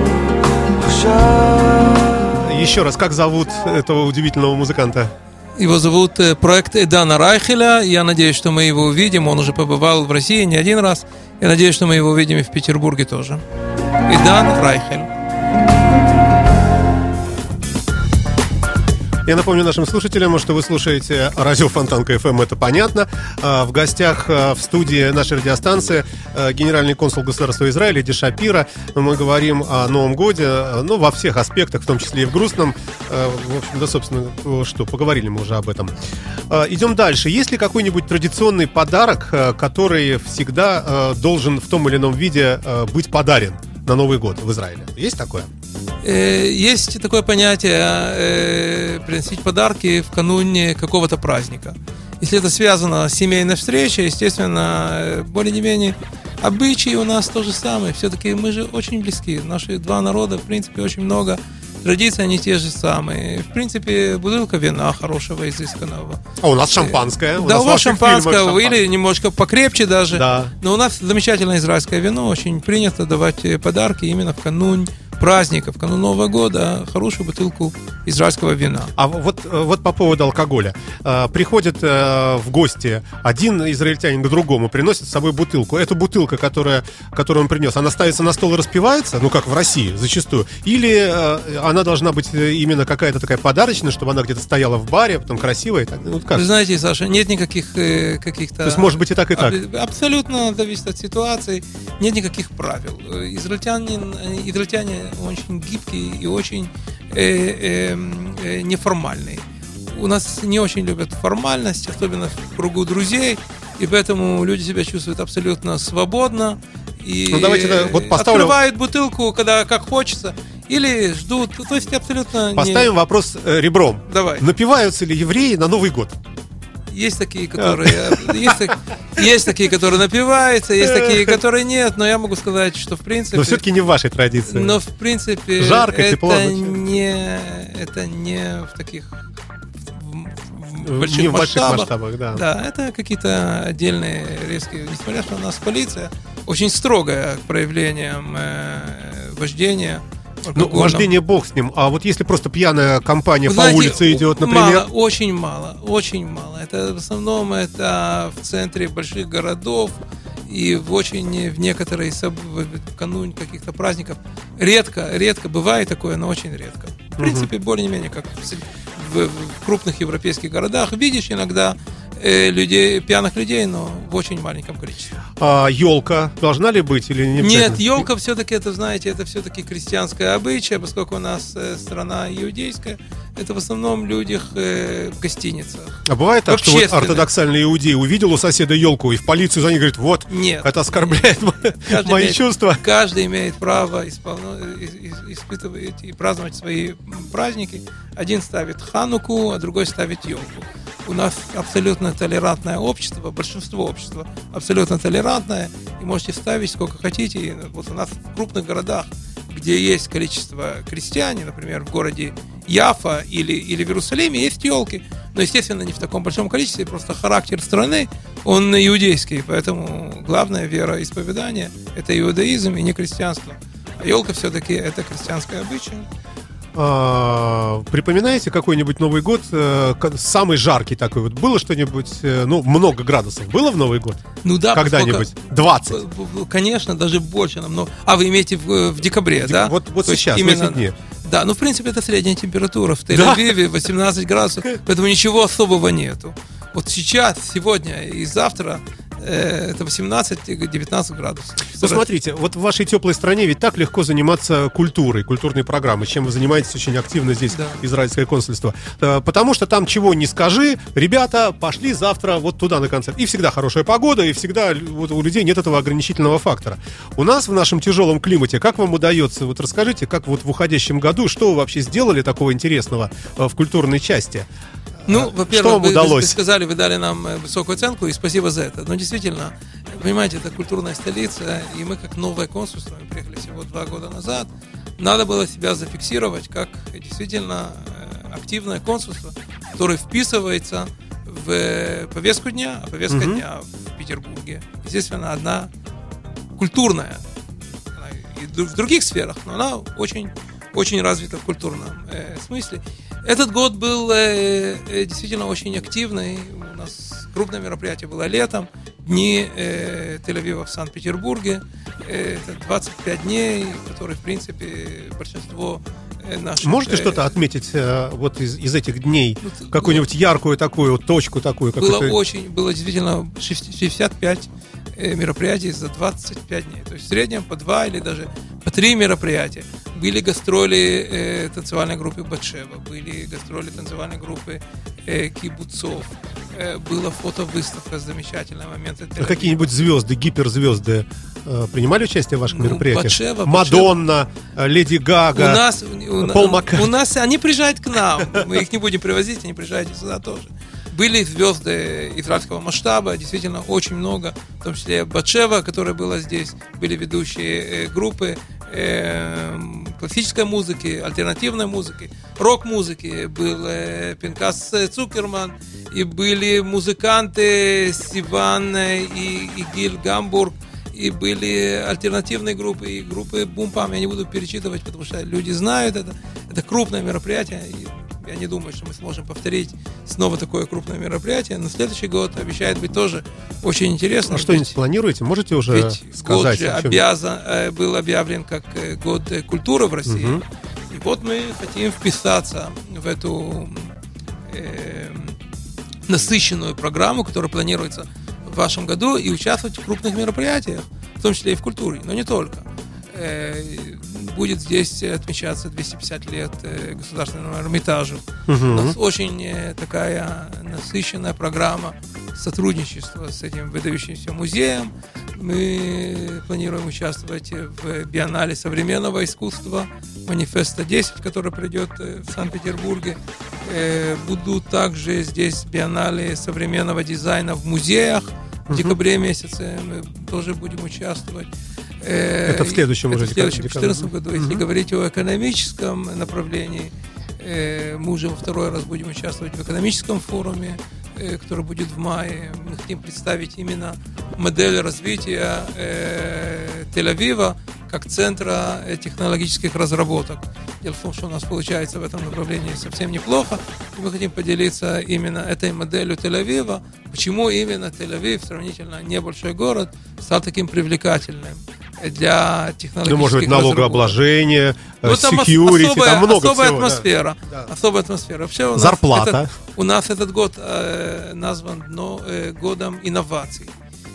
[0.87, 5.11] עכשיו Еще раз, как зовут этого удивительного музыканта?
[5.59, 7.81] Его зовут э, проект Эдана Райхеля.
[7.83, 9.29] Я надеюсь, что мы его увидим.
[9.29, 11.07] Он уже побывал в России не один раз.
[11.41, 13.41] Я надеюсь, что мы его увидим и в Петербурге тоже.
[14.13, 15.05] Эдан Райхель.
[19.28, 23.10] Я напомню нашим слушателям, что вы слушаете радио Фонтанка FM, это понятно.
[23.42, 28.68] А, В гостях а, в студии нашей радиостанции а, генеральный консул государства Израиля Ди Шапира.
[28.94, 30.48] Мы говорим о Новом Годе,
[30.84, 32.76] ну, во всех аспектах, в том числе и в грустном.
[33.10, 34.30] В общем, да, собственно,
[34.64, 35.90] что, поговорили мы уже об этом.
[36.70, 37.30] Идем дальше.
[37.30, 42.60] Есть ли какой-нибудь традиционный подарок, который всегда должен в том или ином виде
[42.94, 43.56] быть подарен
[43.88, 44.86] на Новый год в Израиле?
[44.96, 45.46] Есть такое?
[46.04, 51.74] Э, Есть такое понятие э, приносить подарки в кануне какого-то праздника.
[52.22, 55.96] Если это связано с семейной встречей, естественно, э, более-менее
[56.42, 57.94] обычаи у нас то же самое.
[57.94, 59.40] Все-таки мы же очень близки.
[59.44, 61.40] Наши два народа, в принципе, очень много.
[61.84, 63.44] Традиции они те же самые.
[63.44, 66.20] В принципе, бутылка вина хорошего, изысканного.
[66.42, 67.40] А у нас шампанское.
[67.40, 70.18] да, нас у вас шампанское, или немножко покрепче даже.
[70.18, 70.48] Да.
[70.64, 72.28] Но у нас замечательное израильское вино.
[72.28, 74.88] Очень принято давать подарки именно в канун
[75.20, 76.86] праздника, в канун Нового года.
[76.92, 77.74] Хорошую бутылку
[78.06, 78.84] израильского вина.
[78.96, 80.74] А вот, э, вот по поводу алкоголя.
[81.04, 85.78] Э, Приходит э, в гости один израильтянин к другому, приносит с собой бутылку.
[85.78, 89.54] Эту бутылка, которая, которую он принес, она ставится на стол и распивается, ну, как в
[89.54, 90.46] России зачастую.
[90.66, 90.96] Или
[91.64, 95.86] она должна быть именно какая-то такая подарочная, чтобы она где-то стояла в баре, потом красивая.
[95.86, 96.00] так.
[96.04, 96.38] Ну, вот как?
[96.38, 98.58] Вы знаете, Саша, нет никаких каких-то...
[98.58, 99.54] То есть может быть и так, и так.
[99.54, 101.64] Аб- Абсолютно зависит от ситуации.
[102.00, 103.00] Нет никаких правил.
[103.38, 106.68] Израильтянин, э, израильтяне очень гибкие и очень
[107.14, 107.98] э, э,
[108.44, 109.40] э, неформальные.
[109.98, 113.38] У нас не очень любят формальность, особенно в кругу друзей,
[113.80, 116.60] и поэтому люди себя чувствуют абсолютно свободно.
[117.04, 120.36] И Ну, давайте, да, вот поставлю- открывают бутылку, когда как хочется,
[120.68, 121.52] или ждут.
[121.70, 124.02] То есть абсолютно не- Поставим вопрос э, ребром.
[124.14, 124.42] Давай.
[124.42, 126.10] Напиваются ли евреи на Новый год?
[126.96, 127.90] Есть такие, которые
[128.34, 128.72] есть,
[129.18, 131.98] есть такие, которые напиваются, есть такие, которые нет.
[131.98, 134.58] Но я могу сказать, что в принципе, Но все-таки не в вашей традиции.
[134.58, 137.40] но в принципе, Жарко, это тепло, не,
[137.80, 139.06] это не в таких
[140.86, 141.78] в, больших не в больших масштабах.
[141.80, 142.34] масштабах, да.
[142.36, 144.88] Да, это какие-то отдельные резкие.
[144.90, 146.10] Несмотря что у нас полиция
[146.46, 150.02] очень строгая к проявлениям э, вождения.
[150.56, 151.72] Ну, вождение бог с ним.
[151.76, 155.78] А вот если просто пьяная компания Вы по знаете, улице идет, мало, например, очень мало,
[155.88, 156.58] очень мало.
[156.58, 159.92] Это в основном это в центре больших городов
[160.50, 164.18] и в очень в некоторые в канун каких-то праздников.
[164.60, 166.88] Редко, редко бывает такое, но очень редко.
[167.12, 171.76] В принципе, более-менее как в, в- в крупных европейских городах видишь иногда
[172.24, 175.18] людей, пьяных людей, но в очень маленьком количестве.
[175.40, 180.34] а, елка должна ли быть или не Нет, елка все-таки, это, знаете, это все-таки крестьянское
[180.34, 182.98] обычае, поскольку у нас э, страна иудейская,
[183.38, 186.04] это в основном люди э, в гостиницах.
[186.08, 189.70] А бывает так, что вот ортодоксальный иудей увидел у соседа елку и в полицию за
[189.70, 190.66] ней говорит, вот, Нет.
[190.66, 191.40] это оскорбляет
[191.90, 192.78] Каждый мои имеет- чувства.
[192.84, 194.76] Каждый имеет право исполно-
[195.32, 196.94] испытывать и праздновать свои
[197.32, 197.82] праздники.
[198.16, 200.44] Один ставит хануку, а другой ставит елку.
[201.08, 205.70] У нас абсолютно толерантное общество, большинство общества абсолютно толерантное,
[206.02, 207.40] и можете ставить сколько хотите.
[207.40, 209.06] И вот у нас в крупных городах,
[209.56, 212.34] где есть количество крестьян, например, в городе
[212.68, 215.04] Яфа или, или в Иерусалиме, есть елки.
[215.34, 218.08] Но, естественно, не в таком большом количестве, просто характер страны,
[218.46, 223.54] он иудейский, поэтому главная вера исповедания– это иудаизм и не крестьянство.
[224.02, 225.94] А елка все-таки это крестьянское обычай.
[226.78, 231.32] А, припоминаете какой-нибудь Новый год, э, самый жаркий такой вот?
[231.34, 234.18] Было что-нибудь, э, ну, много градусов было в Новый год?
[234.44, 235.30] Ну да, Когда-нибудь?
[235.36, 236.04] поскольку- 20?
[236.08, 237.90] Б- б- Конечно, даже больше намного.
[238.06, 239.68] А вы имеете в, в декабре, Дек- да?
[239.70, 240.92] вот- вот То сейчас, в эти дни.
[241.36, 243.04] Да, ну в принципе это средняя температура в.
[243.04, 246.34] Тель-Авиве 18 градусов, поэтому ничего особого нету.
[246.74, 248.80] Вот сейчас, сегодня и завтра
[249.26, 251.56] это 18-19 градусов.
[251.82, 256.26] Ну, смотрите, вот в вашей теплой стране ведь так легко заниматься культурой, культурной программой, чем
[256.26, 257.68] вы занимаетесь очень активно здесь, Да.
[257.82, 258.74] израильское консульство.
[259.02, 263.18] Э, Потому что там чего не скажи, ребята, пошли завтра вот туда на концерт.
[263.18, 266.78] И всегда хорошая погода, и всегда вот у людей нет этого ограничительного фактора.
[267.18, 271.00] У нас в нашем тяжелом климате, как вам удается, вот расскажите, как вот в уходящем
[271.00, 274.46] году, что вы вообще сделали такого интересного э, в культурной части?
[275.08, 276.24] Ну, Что во-первых, вам вы, вы- удалось?
[276.24, 278.84] вы сказали, вы дали нам э, высокую оценку, и спасибо за это.
[278.88, 279.54] Но действительно,
[280.02, 284.48] понимаете, это культурная столица, и мы как новое консульство, мы приехали всего два года назад,
[284.98, 289.32] надо было себя зафиксировать как действительно э, активное консульство,
[289.72, 290.88] которое вписывается
[291.26, 293.36] в э, повестку дня, а повестка Мгм.
[293.36, 295.70] дня в Петербурге, естественно, одна
[296.58, 297.18] культурная.
[298.42, 300.30] И в других сферах, но она очень,
[300.74, 302.82] очень развита в культурном э, смысле.
[303.26, 306.38] Этот год был э, э, действительно очень активный.
[306.54, 308.70] У нас крупное мероприятие было летом.
[309.00, 311.64] Дни э, Тель-Авива в Санкт-Петербурге.
[312.08, 315.82] Э, это 25 дней, которые, в принципе, большинство
[316.24, 316.68] э, наших...
[316.68, 317.72] Можете э, что-то отметить
[318.12, 319.36] вот из, из этих дней?
[319.42, 321.74] ну, Какую-нибудь яркую такую вот точку такую?
[321.74, 324.50] Было очень, было действительно 65
[324.98, 326.84] э, мероприятий за 25 дней.
[326.84, 328.30] То есть в среднем по два или даже
[328.76, 329.64] три мероприятия.
[330.02, 334.62] Были гастроли э, танцевальной группы Батшева, были гастроли танцевальной группы
[335.06, 336.04] э, Кибуцов,
[336.58, 339.02] э, была фотовыставка замечательный момент.
[339.02, 341.06] А Какие-нибудь звезды, гиперзвезды
[341.46, 343.06] э, принимали участие в ваших Ну, мероприятиях?
[343.06, 345.54] Батшева, Мадонна, э, Леди У Гага.
[345.54, 346.86] нас, у, Пол Маккартни.
[346.86, 348.22] у нас они приезжают к нам.
[348.46, 350.44] Мы их не будем привозить, они приезжают сюда тоже.
[350.98, 356.96] Были звезды израильского масштаба, действительно очень много, в том числе Батшева, которая была здесь, были
[356.96, 358.38] ведущие э, группы
[358.72, 359.60] э,
[360.00, 365.52] классической музыки, альтернативной музыки, рок-музыки, был э, Пинкас Цукерман,
[365.94, 370.54] и были музыканты Сиван и, и Гиль Гамбург,
[370.94, 373.92] и были альтернативные группы, и группы Бумпам.
[373.92, 376.16] Я не буду перечитывать, потому что люди знают это.
[376.50, 377.64] Это крупное мероприятие.
[377.68, 377.86] И
[378.28, 379.70] я не думаю, что мы сможем повторить
[380.06, 381.58] снова такое крупное мероприятие.
[381.58, 383.24] Но следующий год обещает быть тоже
[383.64, 384.36] очень интересно.
[384.36, 385.24] А что-нибудь планируете?
[385.24, 386.60] Можете уже Ведь год сказать?
[386.60, 386.90] же о чем?
[386.90, 390.26] обязан, э, был объявлен как э, год э, культуры в России.
[390.26, 390.44] Мгм.
[390.92, 393.70] И вот мы хотим вписаться в эту
[394.54, 395.10] э,
[396.08, 398.08] насыщенную программу, которая планируется
[398.48, 400.82] в вашем году, и участвовать в крупных мероприятиях,
[401.16, 402.64] в том числе и в культуре, но не только.
[403.14, 403.56] Э,
[404.36, 408.18] Будет здесь отмечаться 250 лет э, государственному Эрмитажу.
[408.48, 408.76] У Мгм.
[408.76, 411.96] нас очень э, такая насыщенная программа
[412.36, 414.92] сотрудничества с этим выдающимся музеем.
[415.38, 419.86] Мы планируем участвовать в биеннале современного искусства
[420.28, 423.18] Манифеста 10, который придет э, в Санкт-Петербурге.
[423.72, 428.24] Э, Будут также здесь биеннале современного дизайна в музеях.
[428.68, 431.48] В декабре месяце мы тоже будем участвовать.
[432.06, 433.88] Э, Это в следующем это уже в следующем, декабре.
[433.90, 434.32] 2014 году.
[434.36, 434.60] Если Мгм.
[434.60, 436.92] говорить о экономическом направлении,
[437.40, 440.78] э, мы уже во второй раз будем участвовать в экономическом форуме,
[441.18, 442.52] э, который будет в мае.
[442.70, 443.96] Мы хотим представить именно
[444.38, 445.64] модель развития
[446.94, 447.56] Тель-Авива
[447.96, 450.38] как центра технологических разработок.
[450.82, 453.58] Дело в том, что у нас получается в этом направлении совсем неплохо,
[453.98, 456.82] и мы хотим поделиться именно этой моделью Тель-Авива.
[457.10, 461.56] Почему именно Тель-Авив, сравнительно небольшой город, стал таким привлекательным
[462.04, 466.78] для технологических Ну, может быть, налогообложение, э, Ну, там security, особая, там много особая всего,
[466.78, 467.38] атмосфера.
[467.50, 467.64] Да.
[467.72, 468.42] Особая атмосфера.
[468.42, 469.30] Вообще у нас Зарплата.
[469.30, 473.70] этот- у нас этот год э, назван дно, э, годом инноваций.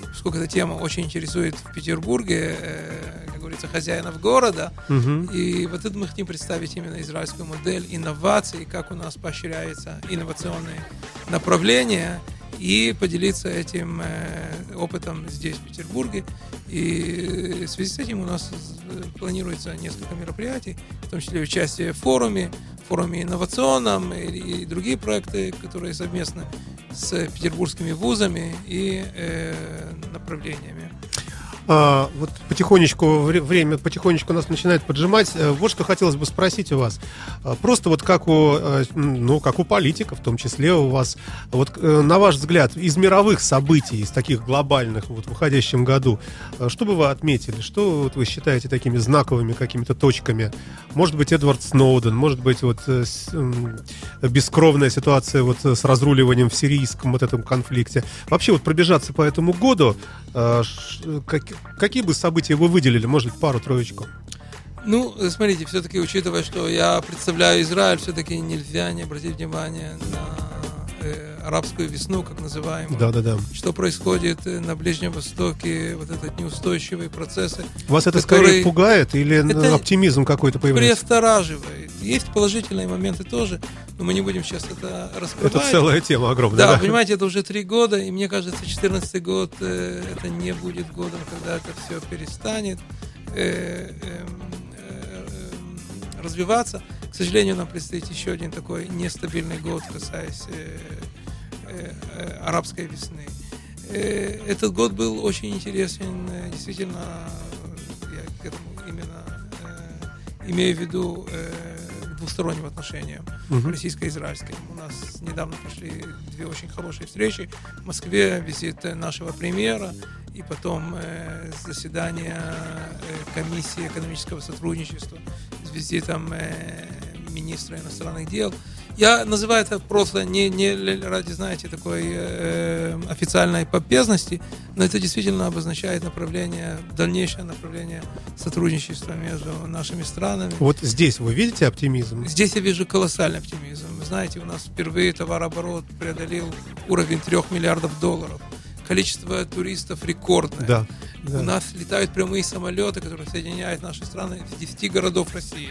[0.07, 3.30] Поскольку эта тема очень интересует в Петербурге, э,
[3.61, 4.73] говорится, хозяинов города.
[4.88, 5.27] Мгм.
[5.33, 10.85] И вот это мы хотим представить именно израильскую модель инноваций, как у нас поощряются инновационные
[11.31, 12.20] направления
[12.59, 16.25] и поделиться этим э, опытом здесь, в Петербурге.
[16.68, 18.51] И в связи с этим у нас
[19.18, 22.51] планируется несколько мероприятий, в том числе участие в форуме,
[22.88, 26.44] форуме инновационном и, и другие проекты, которые совместно
[26.92, 29.55] с петербургскими вузами и э,
[30.12, 30.89] направлениями.
[31.73, 35.31] А, вот потихонечку вре- время потихонечку нас начинает поджимать.
[35.37, 36.99] Э, Вот что хотелось бы спросить у вас.
[37.45, 41.17] А, Просто вот как у, э, ну, как у политиков, в том числе у вас,
[41.53, 46.18] вот э, на ваш взгляд, из мировых событий, из таких глобальных вот в уходящем году,
[46.66, 47.61] что бы вы отметили?
[47.61, 50.51] Что вот вы считаете такими знаковыми какими-то точками?
[50.95, 52.81] Может быть, Эдвард Сноуден, может быть, вот
[54.23, 58.03] бескровная ситуация вот с разруливанием в сирийском вот этом конфликте.
[58.29, 59.97] Вообще вот пробежаться по этому году,
[60.33, 63.07] как- какие бы события вы выделили?
[63.07, 64.07] Может пару-троечку?
[64.87, 70.70] Ну, смотрите, все-таки, учитывая, что я представляю Израиль, все-таки нельзя не обратить внимание на
[71.45, 72.99] арабскую весну, как называемую.
[72.99, 73.38] Да-да-да.
[73.53, 79.14] Что происходит э, на Ближнем Востоке, вот этот неустойчивые процессы, Вас это Который- скорее пугает
[79.14, 81.05] или Это оптимизм какой-то появляется?
[81.07, 81.91] приостораживает.
[82.01, 83.61] Есть положительные моменты тоже,
[83.99, 85.55] но мы не будем сейчас это раскрывать.
[85.55, 86.59] Это целая тема огромная.
[86.59, 90.53] Да, Да, понимаете, это уже три года, и мне кажется, 2014 год э, это не
[90.53, 92.78] будет годом, когда это все перестанет
[93.34, 94.43] э, эм,
[94.78, 96.82] э, эм, развиваться.
[97.11, 100.45] К сожалению, нам предстоит еще один такой нестабильный год, касаясь
[102.41, 103.27] арабской весны.
[103.89, 107.29] Э, Этот год был очень интересен, э, действительно,
[108.05, 109.25] э, я к этому именно
[110.45, 111.77] э, имею в виду э,
[112.18, 113.71] двусторонним отношениям Мгм.
[113.71, 114.55] российско-израильским.
[114.71, 117.49] У нас недавно прошли две очень хорошие встречи.
[117.83, 119.93] В Москве визит э, нашего премьера
[120.35, 125.18] и потом э, заседание э, комиссии экономического сотрудничества
[125.64, 126.87] с визитом э,
[127.31, 128.53] министра иностранных дел.
[129.01, 134.42] Я называю это просто не, не ради, знаете, такой э, официальной попезности,
[134.76, 138.03] но это действительно обозначает направление, дальнейшее направление
[138.36, 140.53] сотрудничества между нашими странами.
[140.59, 142.26] Вот здесь вы видите оптимизм?
[142.28, 143.86] Здесь я вижу колоссальный оптимизм.
[143.98, 146.55] Вы знаете, у нас впервые товарооборот преодолел
[146.86, 148.38] уровень 3 миллиардов долларов.
[148.86, 150.66] Количество туристов рекордное.
[150.66, 150.86] Да.
[151.25, 151.43] У да.
[151.43, 155.71] нас летают прямые самолеты, которые соединяют наши страны с 10 городов России.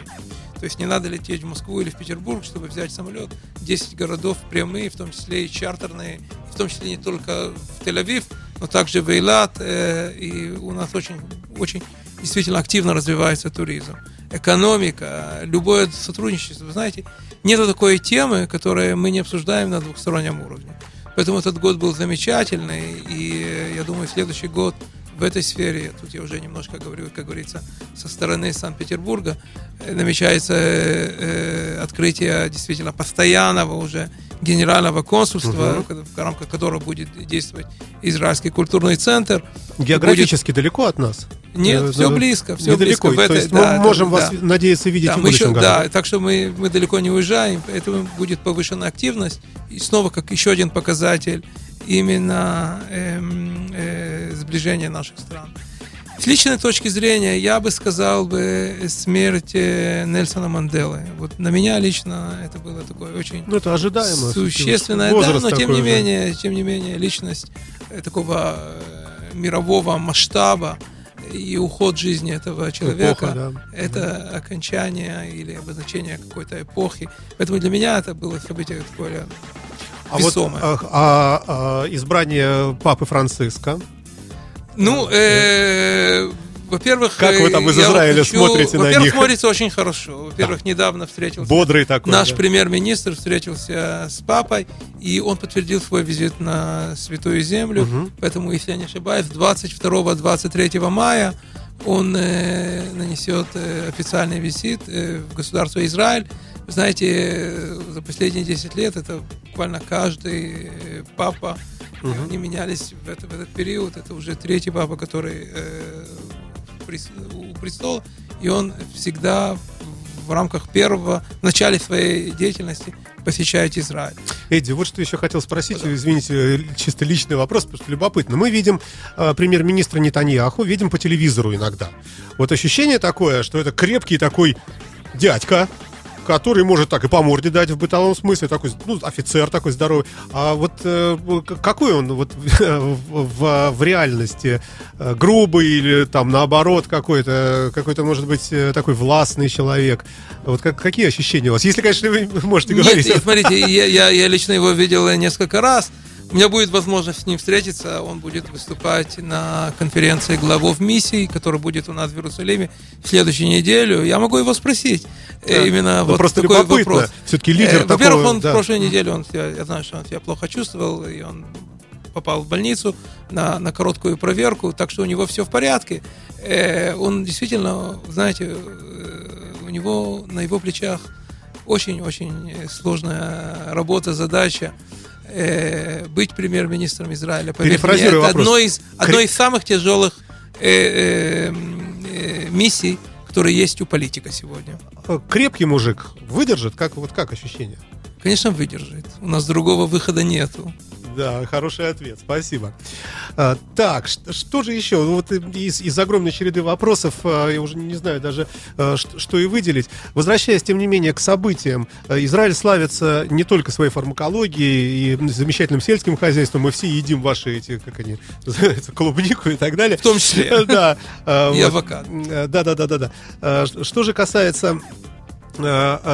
[0.60, 3.30] То есть не надо лететь в Москву или в Петербург, чтобы взять самолет.
[3.62, 6.20] 10 городов прямые, в том числе и чартерные,
[6.52, 8.26] в том числе не только в Тель-Авив,
[8.60, 9.58] но также в Эйлат.
[9.60, 11.16] э, И у нас очень,
[11.58, 11.82] очень
[12.22, 13.96] действительно активно развивается туризм.
[14.32, 16.66] Экономика, любое сотрудничество.
[16.66, 17.06] Вы знаете,
[17.44, 20.78] нет такой темы, которую мы не обсуждаем на двухстороннем уровне.
[21.16, 24.76] Поэтому этот год был замечательный, и э, я думаю, следующий год
[25.20, 27.62] в этой сфере, тут я уже немножко говорю, как говорится,
[27.96, 29.38] со стороны Санкт-Петербурга,
[29.80, 34.10] э, намечается э, э, открытие действительно постоянного уже
[34.42, 37.68] генерального консульства, в рамках которого будет действовать
[38.02, 39.44] Израильский культурный центр.
[39.78, 41.28] Географически далеко от нас?
[41.56, 43.10] Нет, Э, все близко, все Недалеко.
[43.10, 43.24] близко.
[43.24, 44.16] В То этой- да, мы можем да.
[44.18, 45.66] вас надеяться видеть Да, в мы еще, будущем году.
[45.84, 49.42] да, так что мы, мы далеко не уезжаем, поэтому будет повышенная активность.
[49.70, 51.44] И снова, как еще один показатель,
[51.88, 55.50] именно эм, э, сближения наших стран.
[56.20, 61.02] С личной точки зрения, я бы сказал бы смерть э, Нельсона Манделы.
[61.18, 64.32] Вот на меня лично это было такое очень Ну, это ожидаемо.
[64.34, 65.82] существенное, да, но тем не же.
[65.84, 67.48] менее, тем не менее, личность
[67.90, 70.78] э, такого э, мирового масштаба
[71.34, 73.64] и уход жизни этого человека, Эпоха, да.
[73.74, 77.10] это окончание или обозначение какой-то эпохи.
[77.38, 79.26] Поэтому для меня это было событие такое
[80.10, 80.62] А вот весомое.
[80.64, 83.80] а, а, а, избрание папы Франциска.
[84.76, 86.32] Ну, э,
[86.70, 89.14] во-первых, Как вы там из Израиля хочу- смотрите на Во-первых, них?
[89.14, 90.26] смотрится очень хорошо.
[90.26, 92.12] Во-первых, недавно встретился Бодрый такой.
[92.12, 92.36] Наш да.
[92.36, 94.68] премьер-министр встретился с папой,
[95.02, 97.84] и он подтвердил свой визит на Святую Землю.
[97.86, 98.12] Мгм.
[98.20, 101.34] Поэтому, если я не ошибаюсь, 22-23 мая
[101.86, 106.28] он э, нанесет э, официальный визит э, в государство Израиль.
[106.68, 111.58] Вы знаете, э, за последние 10 лет это буквально каждый э, папа,
[112.04, 113.96] э, они менялись в, это- в этот период.
[113.96, 116.06] Это уже третий папа, который э,
[117.34, 118.04] у престола,
[118.42, 119.58] и он всегда
[120.26, 122.94] в рамках первого, в начале своей деятельности
[123.26, 124.16] посещает Израиль.
[124.50, 128.38] Эдди, вот что еще хотел спросить, извините, э, чисто личный вопрос, потому что любопытно.
[128.38, 128.80] Мы видим
[129.18, 131.90] э, премьер-министра Нетаньяху, видим по телевизору иногда.
[132.38, 134.56] Вот ощущение такое, что это крепкий такой
[135.16, 135.68] дядька,
[136.30, 140.06] который может так и по морде дать в бытовом смысле, такой, ну, офицер такой здоровый.
[140.32, 141.18] А вот э,
[141.60, 144.62] какой он вот в, в- реальности?
[145.00, 150.06] Э, Грубый или там наоборот какой-то, какой-то, может быть, э, такой властный человек?
[150.46, 151.66] Вот как, какие ощущения у вас?
[151.66, 153.08] Если, конечно, вы можете Нет, говорить.
[153.08, 155.90] и смотрите, я, я, я лично его видел несколько раз.
[156.32, 158.04] У меня будет возможность с ним встретиться.
[158.04, 162.70] Он будет выступать на конференции главов миссий, которая будет у нас в Иерусалиме
[163.04, 164.04] в следующую неделю.
[164.04, 165.08] Я могу его спросить.
[165.46, 165.66] Э, Да.
[165.68, 166.94] Именно Ну, вот просто такой любопытно.
[166.94, 167.12] вопрос.
[167.26, 168.50] Все-таки лидер Э, Во-первых, такого, он да.
[168.50, 171.46] в прошлой неделе, он, себя- я знаю, что он себя плохо чувствовал, и он
[172.14, 172.96] попал в больницу
[173.32, 176.02] на, на короткую проверку, так что у него все в порядке.
[176.42, 181.00] Э, он действительно, знаете, э, у него на его плечах
[181.66, 184.74] очень-очень сложная работа, задача
[185.28, 187.54] э, быть премьер-министром Израиля.
[187.54, 188.36] Поверьте мне, это вопрос.
[188.36, 190.14] одно из, одно из самых тяжелых
[190.60, 192.98] э, э, э, миссий,
[193.30, 194.80] которые есть у политика сегодня.
[195.08, 196.76] Э, Крепкий мужик выдержит?
[196.76, 197.78] Как, вот как ощущение?
[198.24, 199.06] Конечно, выдержит.
[199.22, 200.74] У нас другого выхода нету.
[201.20, 202.72] Да, хороший ответ, спасибо.
[203.36, 205.04] А, так, ш- что же еще?
[205.04, 208.48] Ну, Вот из, из огромной череды вопросов, а, я уже не знаю даже,
[208.78, 209.90] а, ш- что и выделить.
[210.14, 215.82] Возвращаясь, тем не менее, к событиям, а, Израиль славится не только своей фармакологией и замечательным
[215.82, 219.98] сельским хозяйством, мы все едим ваши эти, как они называются, клубнику и так далее.
[219.98, 220.66] В том числе.
[220.70, 220.98] Да.
[221.26, 222.08] а, И авокадо.
[222.30, 223.12] Э, Да, да, да, да, да.
[223.42, 225.09] А, ш- Что же касается э, э,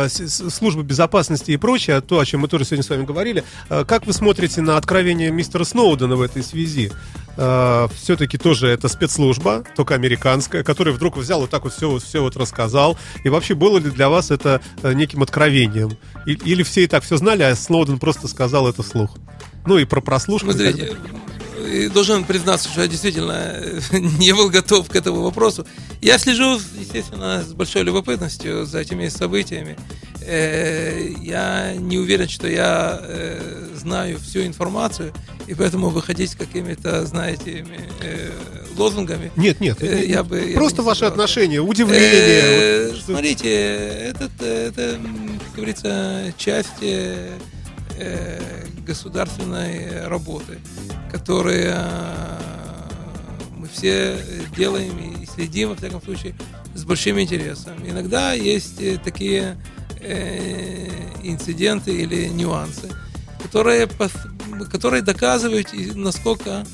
[0.09, 4.05] службы безопасности и прочее, то, о чем мы тоже сегодня с вами говорили, э, как
[4.05, 6.91] вы смотрите на откровение мистера Сноудена в этой связи?
[7.35, 12.37] Все-таки тоже это спецслужба, только американская, которая вдруг взял вот так вот все, все вот
[12.37, 12.97] рассказал.
[13.25, 15.97] И вообще было ли для вас это э, неким откровением?
[16.25, 19.17] Или все и так все знали, а Сноуден просто сказал это вслух?
[19.65, 20.51] Ну и про прослушку.
[20.85, 21.34] и так
[21.65, 23.79] Э, должен признаться, что я действительно э,
[24.19, 25.65] не был готов к этому вопросу.
[26.01, 29.75] Я слежу, естественно, с большой любопытностью за этими событиями.
[30.21, 35.13] Э, Я не уверен, что я э, знаю всю информацию,
[35.47, 37.65] и поэтому выходить с какими-то, знаете,
[38.77, 39.31] лозунгами.
[39.35, 42.91] Нет, нет, я бы- я просто ваши отношения, удивление.
[42.91, 44.99] Вот Смотрите, этот, это,
[45.45, 46.81] как говорится, часть
[48.85, 50.59] государственной работы,
[51.11, 52.89] которые э,
[53.57, 54.17] мы все
[54.55, 56.35] делаем и следим, во всяком случае,
[56.73, 57.73] с большим интересом.
[57.85, 59.57] Иногда есть э, такие
[59.99, 60.87] э,
[61.23, 62.89] инциденты или нюансы,
[63.43, 63.87] которые,
[64.71, 66.65] которые доказывают, насколько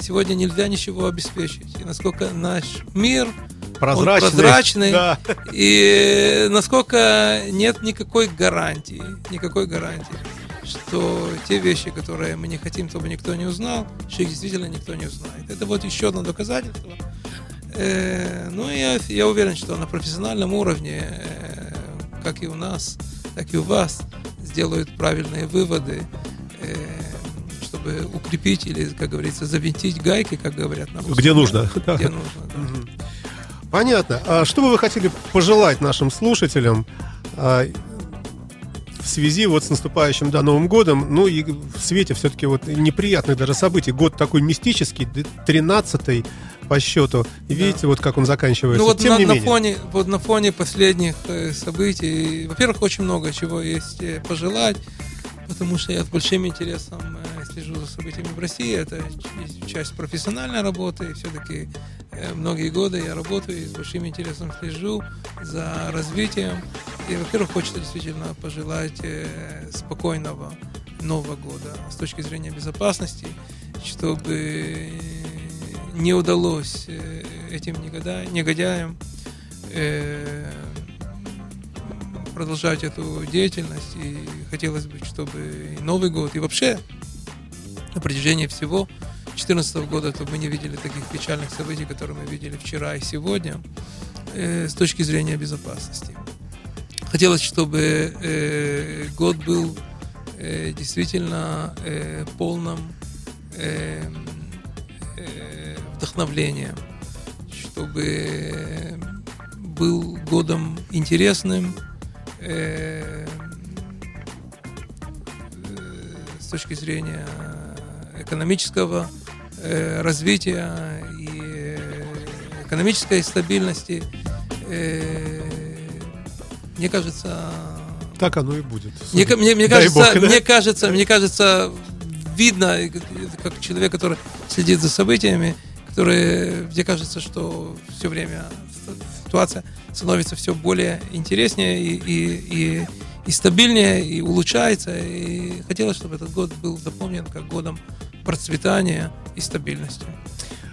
[0.00, 2.64] сегодня нельзя ничего обеспечить, и насколько наш
[2.94, 3.28] мир
[3.78, 4.28] Прозрачный.
[4.28, 5.18] он прозрачный, Да.
[5.52, 10.16] и насколько нет никакой гарантии, никакой гарантии,
[10.70, 14.94] что те вещи, которые мы не хотим, чтобы никто не узнал, что их действительно никто
[14.94, 15.50] не узнает.
[15.50, 16.92] Это вот еще одно доказательство.
[17.74, 21.74] Э, ну, я, я уверен, что на профессиональном уровне, э,
[22.22, 22.98] как и у нас,
[23.34, 24.02] так и у вас,
[24.42, 26.02] сделают правильные выводы,
[26.60, 26.74] э,
[27.62, 31.16] чтобы укрепить или, как говорится, завинтить гайки, как говорят на русском.
[31.16, 31.70] Где нужно.
[31.96, 33.06] Где нужно, да.
[33.70, 34.20] Понятно.
[34.26, 36.86] А что бы вы хотели пожелать нашим слушателям
[37.36, 37.66] а,
[39.10, 43.54] связи вот с наступающим да, Новым годом, ну и в свете все-таки вот неприятных даже
[43.54, 43.92] событий.
[43.92, 45.06] Год такой мистический,
[45.46, 46.24] 13-й
[46.68, 47.26] по счету.
[47.48, 48.80] И видите, вот как он заканчивается.
[48.80, 49.48] Ну вот Тем на, не на менее.
[49.48, 54.76] фоне, вот на фоне последних э, событий, во-первых, очень много чего есть э, пожелать,
[55.48, 57.19] потому что я с большим интересом э,
[57.52, 58.76] слежу за событиями в России.
[58.76, 59.02] Это
[59.66, 61.68] часть профессиональной работы, все-таки
[62.12, 65.02] э, многие годы я работаю и с большим интересом слежу
[65.42, 66.62] за развитием.
[67.08, 70.52] И, во-первых, хочется действительно пожелать э, спокойного
[71.00, 73.26] Нового года с точки зрения безопасности,
[73.84, 74.92] чтобы
[75.94, 78.96] не удалось э, этим негодяям
[79.72, 80.50] э,
[82.34, 83.96] продолжать эту деятельность.
[84.02, 84.18] И
[84.50, 86.78] хотелось бы, чтобы и Новый год, и вообще
[87.94, 88.88] на протяжении всего
[89.26, 93.60] 2014 года, то мы не видели таких печальных событий, которые мы видели вчера и сегодня
[94.34, 96.16] э, с точки зрения безопасности.
[97.10, 99.76] Хотелось, чтобы э, год был
[100.38, 101.74] э, действительно
[102.38, 102.78] полным
[103.56, 104.02] э,
[105.96, 106.76] вдохновлением,
[107.52, 108.98] чтобы
[109.56, 111.74] был годом интересным
[116.38, 117.26] с точки зрения
[118.34, 119.10] экономического
[119.58, 120.72] э, развития
[121.18, 121.76] и
[122.64, 124.02] экономической стабильности.
[124.68, 125.42] Э,
[126.78, 127.50] Мне кажется,
[128.18, 128.92] Так оно и будет.
[129.12, 130.20] мне, мне, мне кажется, бог, да?
[130.28, 131.72] мне кажется, мне кажется,
[132.36, 132.78] видно,
[133.42, 134.16] как- человек, который
[134.48, 135.56] следит за событиями,
[135.88, 138.44] который, мне кажется, что все время
[139.26, 142.86] ситуация становится все более интереснее и, и, и,
[143.26, 144.96] и стабильнее, и улучшается.
[144.96, 147.78] И хотелось, чтобы этот год был запомнен как годом
[148.24, 150.06] процветания и стабильности.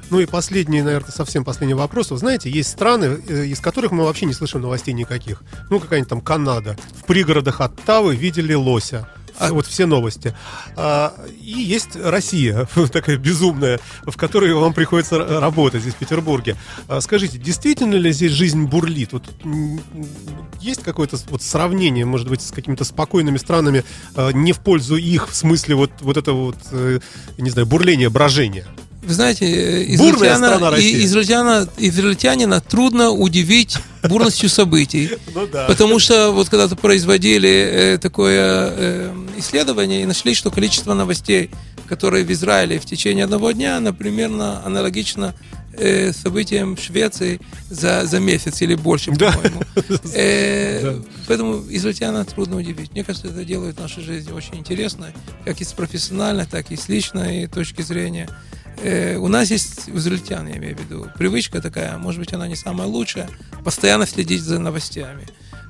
[0.10, 2.12] Ну и последний, наверное, совсем последний вопрос.
[2.12, 5.44] Вы знаете, есть страны, э, из которых мы вообще не слышим новостей никаких.
[5.70, 6.78] Ну, какая-нибудь там Канада.
[6.96, 9.10] В пригородах Оттавы видели лося.
[9.40, 10.36] А- Вот все новости.
[10.76, 16.56] А, и есть Россия, такая безумная, в которой вам приходится работать здесь, в Петербурге.
[16.88, 19.14] А скажите, действительно ли здесь жизнь бурлит?
[19.14, 19.24] Вот,
[20.62, 23.84] есть какое-то вот сравнение, может быть, с какими-то спокойными странами,
[24.16, 27.00] а, не в пользу их, в смысле вот, вот этого вот, э,
[27.38, 28.66] не знаю, бурления, брожения?
[29.04, 35.12] Вы знаете, израильтяна, израильтяна, израильтянина трудно удивить бурностью событий.
[35.34, 35.66] Ну да.
[35.68, 41.50] Потому что вот когда-то производили э, такое э, исследование и нашли, что количество новостей,
[41.88, 45.34] которые в Израиле в течение одного дня, оно примерно аналогично
[45.74, 49.32] э, событиям в Швеции за, за месяц или больше, Да.
[49.32, 49.62] по-моему.
[50.14, 51.04] Э, Да.
[51.28, 52.92] Поэтому израильтяна трудно удивить.
[52.92, 55.10] Мне кажется, это делает нашу жизнь очень интересной,
[55.46, 58.28] как и с профессиональной, так и с личной точки зрения.
[58.84, 62.48] Э, у нас есть, у израильтян, я имею в виду, привычка такая, может быть, она
[62.48, 63.30] не самая лучшая,
[63.64, 65.28] постоянно следить за новостями.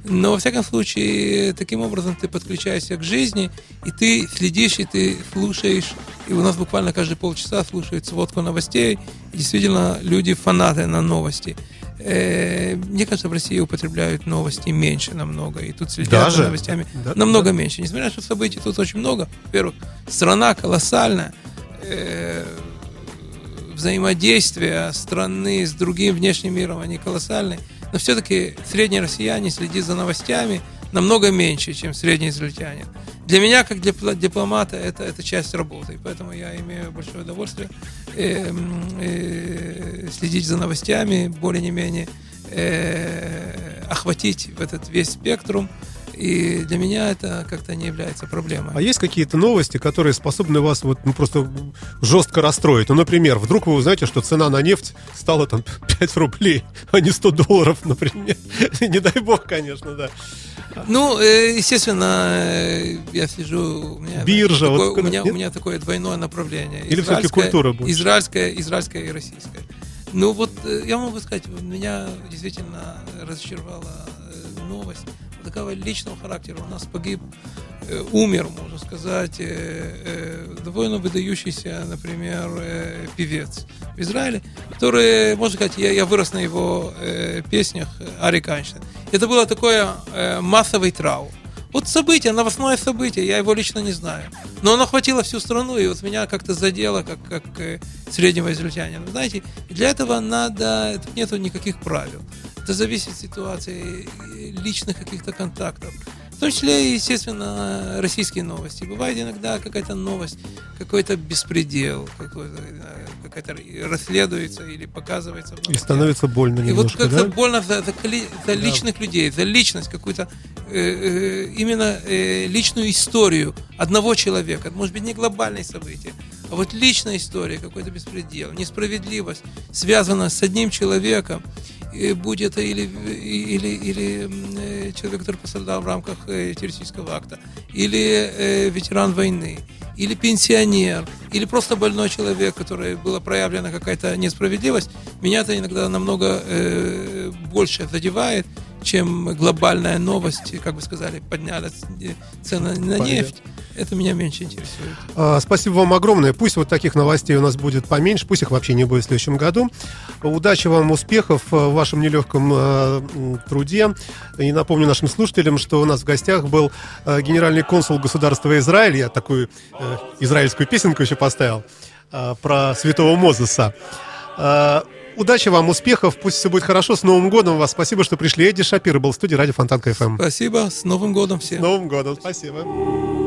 [0.09, 3.51] Но, во всяком случае, таким образом ты подключаешься к жизни,
[3.85, 5.91] и ты следишь, и ты слушаешь.
[6.27, 8.99] И у нас буквально каждые полчаса слушают сводку новостей.
[9.33, 11.55] И действительно, люди фанаты на новости.
[11.99, 15.59] Э, Мне кажется, в России употребляют новости меньше намного.
[15.61, 16.37] И тут следят Даже?
[16.37, 17.51] за новостями Да, намного да.
[17.53, 17.81] меньше.
[17.81, 19.27] Несмотря на то, что событий тут очень много.
[19.45, 19.75] Во-первых,
[20.07, 21.33] страна колоссальная.
[21.83, 22.45] Э,
[23.73, 27.59] взаимодействия страны с другим внешним миром, они колоссальные.
[27.93, 30.61] Но все-таки средний россиянин следит за новостями
[30.91, 32.85] намного меньше, чем средний израильтянин.
[33.25, 35.95] Для меня, как для дипломата, это, это часть работы.
[35.95, 37.69] И поэтому я имею большое удовольствие
[38.15, 38.51] э,
[39.01, 42.07] э, следить за новостями, более не менее
[42.51, 45.69] э, охватить в этот весь спектрум.
[46.17, 48.71] И для меня это как-то не является проблемой.
[48.75, 51.47] А есть какие-то новости, которые способны вас вот ну, просто
[52.01, 52.89] жестко расстроить?
[52.89, 55.63] Ну, например, вдруг вы узнаете, что цена на нефть стала там
[55.99, 58.35] 5 рублей, а не 100 долларов, например.
[58.81, 60.09] Не дай бог, конечно, да.
[60.87, 63.95] Ну, э, естественно, э, я слежу.
[63.95, 65.31] У меня, Биржа, такое- вот у, меня, нет?
[65.31, 66.83] у меня такое двойное направление.
[66.85, 67.91] Или Израильское- культура больше?
[67.93, 69.61] Израильское, израильское и российское.
[70.13, 74.07] Ну вот, э, я могу сказать, меня действительно разочаровала
[74.67, 75.05] новость
[75.47, 76.57] такого личного характера.
[76.65, 77.19] У нас погиб,
[77.89, 79.45] э, умер, можно сказать, э,
[80.05, 86.39] э, довольно выдающийся, например, э, певец в Израиле, который, можно сказать, я, я вырос на
[86.39, 87.87] его э, песнях
[88.19, 88.83] Арик Айнштейн.
[89.11, 91.31] Это было такое э, массовый траур.
[91.73, 94.23] Вот событие, новостное событие, я его лично не знаю.
[94.63, 97.79] Но оно охватило всю страну, и вот меня как-то задело, как, как э,
[98.09, 99.05] среднего израильтянина.
[99.07, 102.21] Знаете, для этого надо, нету никаких правил.
[102.67, 104.09] Это зависит от ситуации,
[104.61, 105.93] личных каких-то контактов.
[106.31, 108.83] В том числе, естественно, российские новости.
[108.83, 110.37] Бывает иногда какая-то новость,
[110.77, 112.61] какой-то беспредел, какой-то,
[113.23, 113.55] какая-то
[113.89, 115.55] расследуется или показывается.
[115.69, 117.29] И становится больно И вот немножко, как-то да?
[117.33, 117.93] больно за, за
[118.45, 120.27] за личных людей, за личность какую-то,
[120.69, 124.71] э, э, именно э, личную историю одного человека.
[124.75, 126.13] Может быть не глобальное событие,
[126.51, 129.41] а вот личная история, какой-то беспредел, несправедливость,
[129.71, 131.41] связана с одним человеком,
[132.13, 137.39] будь это или, или, или э, человек, который пострадал в рамках э, террористического акта,
[137.73, 139.59] или э, ветеран войны,
[139.95, 144.91] или пенсионер, или просто больной человек, который была проявлена какая-то несправедливость,
[145.21, 146.43] меня это иногда намного
[147.51, 148.45] больше задевает,
[148.87, 151.69] чем глобальная новость, как вы сказали, подняли
[152.41, 153.03] цены на Понятно.
[153.03, 153.35] нефть.
[153.75, 154.95] Это меня меньше интересует.
[155.17, 156.31] А, Спасибо вам огромное.
[156.31, 159.35] Пусть вот таких новостей у нас будет поменьше, пусть их вообще не будет в следующем
[159.35, 159.69] году.
[160.23, 163.93] Удачи вам, успехов в вашем нелегком э, труде.
[164.37, 166.71] И напомню нашим слушателям, что у нас в гостях был
[167.05, 168.95] э, генеральный консул государства Израиль.
[168.95, 171.65] Я такую э, израильскую песенку еще поставил
[172.13, 173.75] э, про святого Мозеса.
[174.37, 174.81] Э,
[175.17, 176.95] Удачи вам, успехов, пусть все будет хорошо.
[176.95, 177.71] С Новым годом вас.
[177.71, 178.47] Спасибо, что пришли.
[178.47, 180.15] Эдди Шапир был в студии Радио Фонтанка ФМ.
[180.15, 181.61] Спасибо, с Новым годом С всем.
[181.61, 183.26] Новым годом, спасибо.